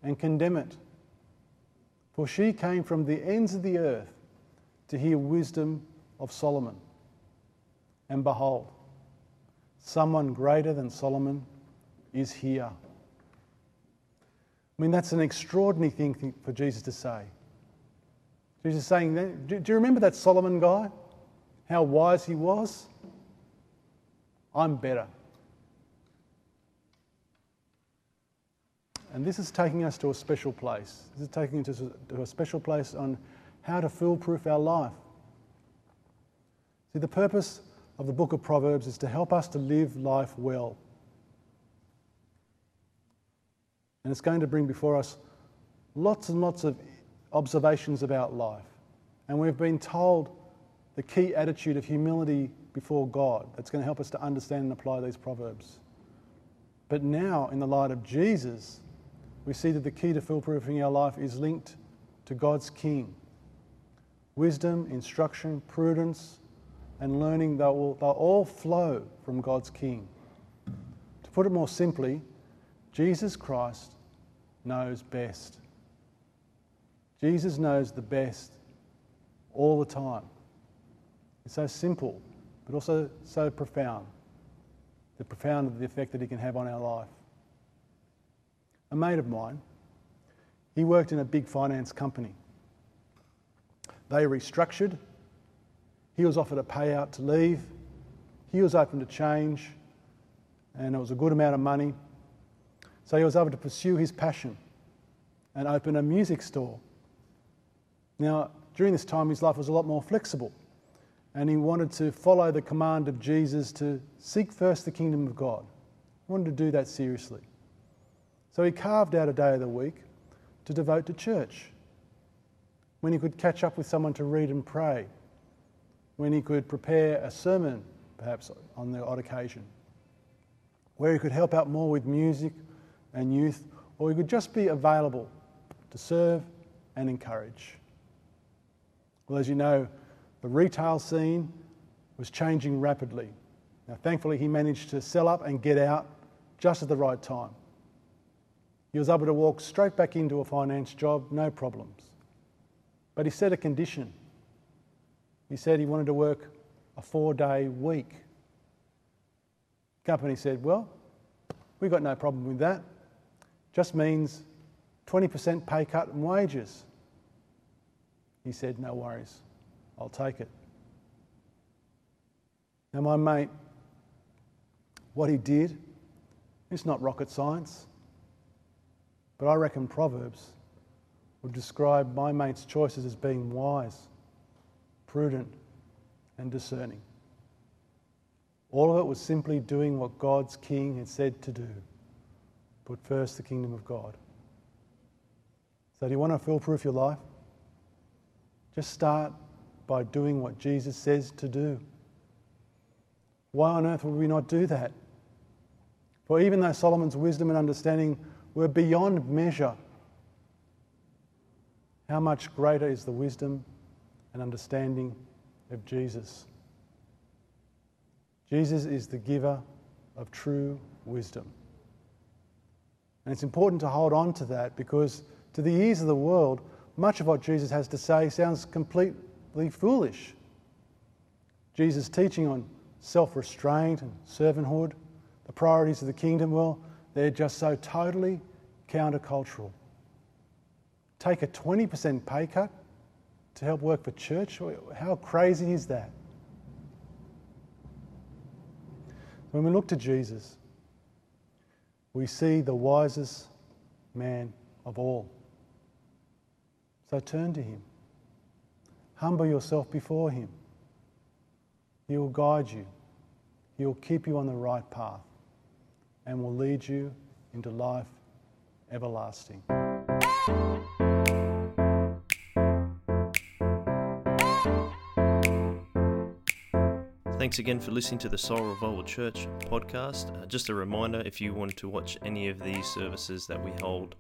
and 0.03 0.19
condemn 0.19 0.57
it. 0.57 0.75
For 2.13 2.27
she 2.27 2.51
came 2.51 2.83
from 2.83 3.05
the 3.05 3.23
ends 3.23 3.55
of 3.55 3.63
the 3.63 3.77
earth 3.77 4.11
to 4.89 4.97
hear 4.97 5.17
wisdom 5.17 5.81
of 6.19 6.31
Solomon. 6.33 6.75
And 8.09 8.23
behold, 8.23 8.67
someone 9.89 10.34
greater 10.34 10.71
than 10.71 10.89
Solomon 10.89 11.43
is 12.13 12.32
here. 12.32 12.69
I 14.78 14.82
mean, 14.82 14.91
that's 14.91 15.12
an 15.13 15.19
extraordinary 15.19 15.89
thing 15.89 16.34
for 16.43 16.52
Jesus 16.52 16.82
to 16.84 16.91
say. 16.91 17.23
Jesus 18.63 18.84
is 18.84 18.88
saying, 18.88 19.15
do 19.47 19.62
you 19.65 19.73
remember 19.73 19.99
that 20.02 20.15
Solomon 20.15 20.60
guy? 20.60 20.89
How 21.67 21.82
wise 21.82 22.23
he 22.25 22.36
was? 22.36 22.88
I'm 24.54 24.75
better. 24.75 25.08
And 29.13 29.25
this 29.25 29.39
is 29.39 29.49
taking 29.49 29.84
us 29.86 29.97
to 29.99 30.12
a 30.12 30.13
special 30.13 30.52
place. 30.52 31.06
This 31.15 31.23
is 31.23 31.34
taking 31.34 31.67
us 31.67 31.82
to 32.10 32.21
a 32.21 32.25
special 32.25 32.60
place 32.60 32.93
on 32.93 33.17
how 33.63 33.82
to 33.82 33.89
foolproof 33.89 34.45
our 34.45 34.60
life. 34.60 34.91
See, 36.93 36.99
the 36.99 37.08
purpose 37.08 37.62
of 37.99 38.07
the 38.07 38.13
book 38.13 38.31
of 38.31 38.41
Proverbs 38.41 38.88
is 38.88 38.97
to 38.99 39.07
help 39.07 39.33
us 39.33 39.49
to 39.49 39.57
live 39.57 39.95
life 39.97 40.33
well. 40.38 40.77
And 44.03 44.12
it's 44.12 44.21
going 44.21 44.39
to 44.39 44.47
bring 44.47 44.65
before 44.65 44.95
us 44.95 45.17
lots 45.95 46.29
and 46.29 46.39
lots 46.39 46.63
of 46.63 46.77
observations 47.33 48.01
about 48.01 48.33
life. 48.33 48.63
And 49.27 49.38
we've 49.38 49.57
been 49.57 49.77
told 49.77 50.29
the 50.95 51.03
key 51.03 51.35
attitude 51.35 51.75
of 51.75 51.83
humility 51.83 52.49
before 52.71 53.05
God 53.07 53.47
that's 53.57 53.69
going 53.69 53.81
to 53.81 53.85
help 53.85 53.99
us 53.99 54.09
to 54.12 54.21
understand 54.21 54.63
and 54.63 54.71
apply 54.71 55.01
these 55.01 55.17
proverbs. 55.17 55.79
But 56.88 57.03
now, 57.03 57.49
in 57.51 57.59
the 57.59 57.67
light 57.67 57.91
of 57.91 58.01
Jesus, 58.01 58.79
we 59.45 59.53
see 59.53 59.71
that 59.71 59.83
the 59.83 59.91
key 59.91 60.13
to 60.13 60.21
foolproofing 60.21 60.83
our 60.83 60.89
life 60.89 61.17
is 61.17 61.38
linked 61.38 61.75
to 62.25 62.33
God's 62.33 62.69
King. 62.69 63.13
Wisdom, 64.35 64.88
instruction, 64.89 65.62
prudence, 65.67 66.39
and 66.99 67.19
learning, 67.19 67.57
they'll, 67.57 67.95
they'll 67.95 68.09
all 68.09 68.45
flow 68.45 69.03
from 69.23 69.41
God's 69.41 69.69
King. 69.69 70.07
To 71.23 71.29
put 71.31 71.45
it 71.45 71.51
more 71.51 71.67
simply, 71.67 72.21
Jesus 72.91 73.35
Christ 73.35 73.95
knows 74.65 75.01
best. 75.01 75.59
Jesus 77.21 77.57
knows 77.57 77.91
the 77.91 78.01
best 78.01 78.53
all 79.53 79.79
the 79.79 79.85
time. 79.85 80.23
It's 81.45 81.55
so 81.55 81.67
simple, 81.67 82.21
but 82.65 82.75
also 82.75 83.09
so 83.23 83.49
profound. 83.49 84.05
The 85.17 85.23
profound 85.23 85.67
of 85.67 85.79
the 85.79 85.85
effect 85.85 86.12
that 86.12 86.21
he 86.21 86.27
can 86.27 86.38
have 86.38 86.55
on 86.55 86.67
our 86.67 86.79
life. 86.79 87.07
A 88.91 88.95
mate 88.95 89.19
of 89.19 89.27
mine, 89.27 89.62
he 90.75 90.83
worked 90.83 91.12
in 91.12 91.19
a 91.19 91.25
big 91.25 91.45
finance 91.45 91.91
company. 91.91 92.33
They 94.09 94.23
restructured. 94.23 94.97
He 96.19 96.25
was 96.25 96.38
offered 96.38 96.58
a 96.58 96.63
payout 96.63 97.12
to 97.12 97.21
leave. 97.21 97.62
He 98.51 98.62
was 98.62 98.75
open 98.75 98.99
to 98.99 99.05
change, 99.05 99.69
and 100.77 100.93
it 100.93 100.97
was 100.97 101.12
a 101.12 101.15
good 101.15 101.32
amount 101.32 101.53
of 101.53 101.62
money. 101.62 101.93
So 103.05 103.15
he 103.15 103.23
was 103.23 103.38
able 103.38 103.51
to 103.51 103.55
pursue 103.55 103.95
his 103.95 104.12
passion 104.12 104.58
and 105.55 105.65
open 105.65 105.95
a 105.95 106.01
music 106.01 106.41
store. 106.41 106.77
Now, 108.19 108.51
during 108.75 108.91
this 108.91 109.05
time, 109.05 109.29
his 109.29 109.41
life 109.41 109.55
was 109.55 109.69
a 109.69 109.71
lot 109.71 109.86
more 109.86 110.01
flexible, 110.01 110.51
and 111.36 111.49
he 111.49 111.55
wanted 111.55 111.89
to 111.93 112.12
follow 112.12 112.51
the 112.51 112.62
command 112.62 113.08
of 113.08 113.17
Jesus 113.21 113.71
to 113.71 114.01
seek 114.17 114.51
first 114.51 114.84
the 114.84 114.91
kingdom 114.91 115.25
of 115.25 115.38
God. 115.38 115.63
He 116.27 116.34
wanted 116.34 116.47
to 116.47 116.63
do 116.65 116.69
that 116.71 116.89
seriously. 116.89 117.43
So 118.51 118.63
he 118.63 118.73
carved 118.73 119.15
out 119.15 119.29
a 119.29 119.34
day 119.34 119.53
of 119.53 119.62
the 119.62 119.69
week 119.69 119.95
to 120.65 120.73
devote 120.73 121.05
to 121.05 121.13
church, 121.13 121.71
when 122.99 123.13
he 123.13 123.19
could 123.19 123.38
catch 123.38 123.63
up 123.63 123.77
with 123.77 123.88
someone 123.88 124.13
to 124.15 124.25
read 124.25 124.49
and 124.49 124.65
pray, 124.65 125.05
when 126.19 126.34
he 126.34 126.41
could 126.41 126.67
prepare 126.67 127.15
a 127.23 127.32
sermon, 127.32 127.82
perhaps 128.17 128.51
on 128.75 128.91
the 128.91 129.01
odd 129.01 129.19
occasion, 129.19 129.63
where 130.97 131.13
he 131.13 131.17
could 131.17 131.32
help 131.32 131.53
out 131.53 131.69
more 131.69 131.89
with 131.89 132.05
music 132.05 132.51
and 133.13 133.34
youth, 133.34 133.63
or 133.99 134.10
he 134.10 134.15
could 134.17 134.27
just 134.27 134.53
be 134.53 134.67
available 134.67 135.29
to 135.89 135.97
serve 135.97 136.43
and 136.97 137.10
encourage. 137.10 137.77
Well, 139.29 139.39
as 139.39 139.47
you 139.47 139.55
know, 139.55 139.88
the 140.41 140.49
retail 140.49 140.99
scene 140.99 141.53
was 142.17 142.29
changing 142.29 142.82
rapidly. 142.82 143.29
Now, 143.88 143.95
thankfully, 144.03 144.38
he 144.38 144.49
managed 144.49 144.89
to 144.89 144.99
sell 144.99 145.29
up 145.29 145.47
and 145.47 145.62
get 145.62 145.77
out 145.77 146.05
just 146.58 146.84
at 146.84 146.89
the 146.89 146.97
right 146.97 147.21
time. 147.21 147.51
He 148.91 148.99
was 148.99 149.08
able 149.08 149.25
to 149.25 149.34
walk 149.34 149.62
straight 149.62 149.95
back 149.95 150.17
into 150.17 150.41
a 150.41 150.43
finance 150.43 150.93
job, 150.93 151.32
no 151.32 151.49
problems. 151.49 152.12
But 153.15 153.25
he 153.25 153.29
set 153.29 153.53
a 153.53 153.58
condition. 153.58 154.12
He 155.49 155.57
said 155.57 155.79
he 155.79 155.85
wanted 155.85 156.05
to 156.05 156.13
work 156.13 156.51
a 156.97 157.01
four 157.01 157.33
day 157.33 157.67
week. 157.67 158.13
Company 160.05 160.35
said, 160.35 160.63
Well, 160.63 160.88
we've 161.79 161.91
got 161.91 162.01
no 162.01 162.15
problem 162.15 162.45
with 162.45 162.59
that. 162.59 162.83
Just 163.73 163.95
means 163.95 164.43
20% 165.07 165.65
pay 165.65 165.85
cut 165.85 166.09
in 166.09 166.21
wages. 166.21 166.85
He 168.43 168.51
said, 168.51 168.79
No 168.79 168.93
worries, 168.93 169.39
I'll 169.97 170.09
take 170.09 170.39
it. 170.39 170.49
Now, 172.93 173.01
my 173.01 173.15
mate, 173.15 173.49
what 175.13 175.29
he 175.29 175.38
did, 175.38 175.77
it's 176.71 176.85
not 176.85 177.01
rocket 177.01 177.29
science, 177.29 177.88
but 179.38 179.47
I 179.47 179.55
reckon 179.55 179.88
Proverbs 179.88 180.53
would 181.41 181.53
describe 181.53 182.13
my 182.15 182.31
mate's 182.31 182.65
choices 182.65 183.05
as 183.05 183.15
being 183.15 183.51
wise, 183.51 184.07
prudent, 185.11 185.47
and 186.37 186.51
discerning. 186.51 187.01
All 188.71 188.91
of 188.91 188.99
it 188.99 189.05
was 189.05 189.19
simply 189.19 189.59
doing 189.59 189.99
what 189.99 190.17
God's 190.19 190.55
king 190.55 190.97
had 190.97 191.07
said 191.07 191.41
to 191.41 191.51
do 191.51 191.67
put 192.85 192.99
first 193.03 193.37
the 193.37 193.43
kingdom 193.43 193.71
of 193.71 193.85
God. 193.85 194.17
So, 195.99 196.07
do 196.07 196.11
you 196.11 196.17
want 196.17 196.33
to 196.33 196.39
foolproof 196.39 196.83
your 196.83 196.93
life? 196.93 197.19
Just 198.73 198.91
start 198.91 199.31
by 199.85 200.01
doing 200.03 200.41
what 200.41 200.57
Jesus 200.57 200.95
says 200.95 201.29
to 201.37 201.47
do. 201.47 201.79
Why 203.51 203.71
on 203.71 203.85
earth 203.85 204.03
would 204.03 204.15
we 204.15 204.25
not 204.25 204.47
do 204.47 204.65
that? 204.65 204.91
For 206.25 206.39
even 206.39 206.59
though 206.59 206.71
Solomon's 206.71 207.15
wisdom 207.15 207.49
and 207.49 207.57
understanding 207.57 208.17
were 208.55 208.67
beyond 208.67 209.27
measure, 209.29 209.75
how 212.07 212.19
much 212.19 212.53
greater 212.55 212.89
is 212.89 213.05
the 213.05 213.11
wisdom 213.11 213.63
and 214.33 214.41
understanding 214.41 215.15
of 215.71 215.83
Jesus? 215.85 216.45
Jesus 218.49 218.85
is 218.85 219.07
the 219.07 219.17
giver 219.17 219.61
of 220.17 220.31
true 220.31 220.79
wisdom. 221.05 221.45
And 223.25 223.33
it's 223.33 223.43
important 223.43 223.79
to 223.81 223.87
hold 223.87 224.11
on 224.11 224.33
to 224.33 224.45
that 224.45 224.75
because, 224.75 225.23
to 225.53 225.61
the 225.61 225.73
ears 225.73 226.01
of 226.01 226.07
the 226.07 226.15
world, 226.15 226.61
much 226.97 227.19
of 227.19 227.27
what 227.27 227.41
Jesus 227.41 227.69
has 227.69 227.87
to 227.89 227.97
say 227.97 228.29
sounds 228.29 228.65
completely 228.65 229.69
foolish. 229.69 230.33
Jesus' 231.75 232.09
teaching 232.09 232.47
on 232.47 232.65
self 232.99 233.35
restraint 233.35 234.01
and 234.01 234.11
servanthood, 234.27 234.93
the 235.45 235.53
priorities 235.53 236.01
of 236.01 236.07
the 236.07 236.13
kingdom, 236.13 236.51
well, 236.51 236.79
they're 237.13 237.29
just 237.29 237.57
so 237.57 237.75
totally 237.81 238.39
countercultural. 238.89 239.71
Take 241.19 241.41
a 241.41 241.47
20% 241.47 242.25
pay 242.25 242.47
cut 242.47 242.71
to 243.55 243.65
help 243.65 243.81
work 243.81 244.03
for 244.03 244.12
church? 244.12 244.62
How 244.95 245.15
crazy 245.15 245.73
is 245.73 245.85
that? 245.88 246.12
When 249.51 249.63
we 249.63 249.71
look 249.71 249.88
to 249.88 249.95
Jesus, 249.95 250.57
we 252.13 252.27
see 252.27 252.62
the 252.62 252.73
wisest 252.75 253.47
man 254.13 254.53
of 254.85 254.99
all. 254.99 255.29
So 257.09 257.19
turn 257.19 257.53
to 257.53 257.62
him. 257.62 257.81
Humble 259.15 259.45
yourself 259.45 259.89
before 259.91 260.29
him. 260.31 260.47
He 262.07 262.17
will 262.17 262.29
guide 262.29 262.69
you. 262.69 262.85
He 263.77 263.85
will 263.85 263.95
keep 263.95 264.27
you 264.27 264.38
on 264.38 264.47
the 264.47 264.53
right 264.53 264.88
path 264.91 265.21
and 266.25 266.43
will 266.43 266.55
lead 266.55 266.88
you 266.88 267.13
into 267.53 267.69
life 267.69 268.07
everlasting. 268.91 269.63
Thanks 277.39 277.60
again 277.60 277.80
for 277.80 277.91
listening 277.91 278.19
to 278.19 278.28
the 278.28 278.38
Soul 278.38 278.60
Revival 278.60 279.02
Church 279.02 279.47
podcast. 279.62 280.38
Uh, 280.38 280.45
just 280.45 280.67
a 280.67 280.75
reminder 280.75 281.23
if 281.25 281.39
you 281.39 281.54
want 281.54 281.78
to 281.78 281.88
watch 281.88 282.17
any 282.25 282.49
of 282.49 282.60
these 282.60 282.86
services 282.86 283.47
that 283.47 283.63
we 283.63 283.71
hold 283.82 284.15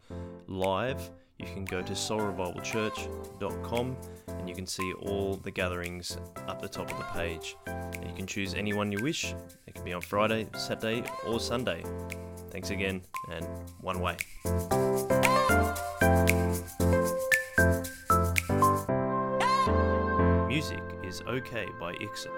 live, 0.47 1.11
you 1.37 1.45
can 1.45 1.65
go 1.65 1.81
to 1.81 1.91
soulrevivalchurch.com 1.91 3.97
and 4.29 4.47
you 4.47 4.55
can 4.55 4.65
see 4.65 4.93
all 5.01 5.35
the 5.35 5.51
gatherings 5.51 6.17
up 6.47 6.61
the 6.61 6.69
top 6.69 6.89
of 6.89 6.97
the 6.97 7.03
page. 7.11 7.57
And 7.67 8.07
you 8.07 8.15
can 8.15 8.25
choose 8.25 8.53
any 8.53 8.71
one 8.71 8.89
you 8.89 9.03
wish. 9.03 9.35
It 9.67 9.75
can 9.75 9.83
be 9.83 9.91
on 9.91 9.99
Friday, 9.99 10.47
Saturday, 10.55 11.03
or 11.27 11.41
Sunday. 11.41 11.83
Thanks 12.51 12.69
again, 12.69 13.01
and 13.29 13.45
one 13.81 13.99
way. 13.99 14.15
Music 20.47 20.79
is 21.03 21.21
okay 21.27 21.65
by 21.81 21.95
Ixon. 21.99 22.31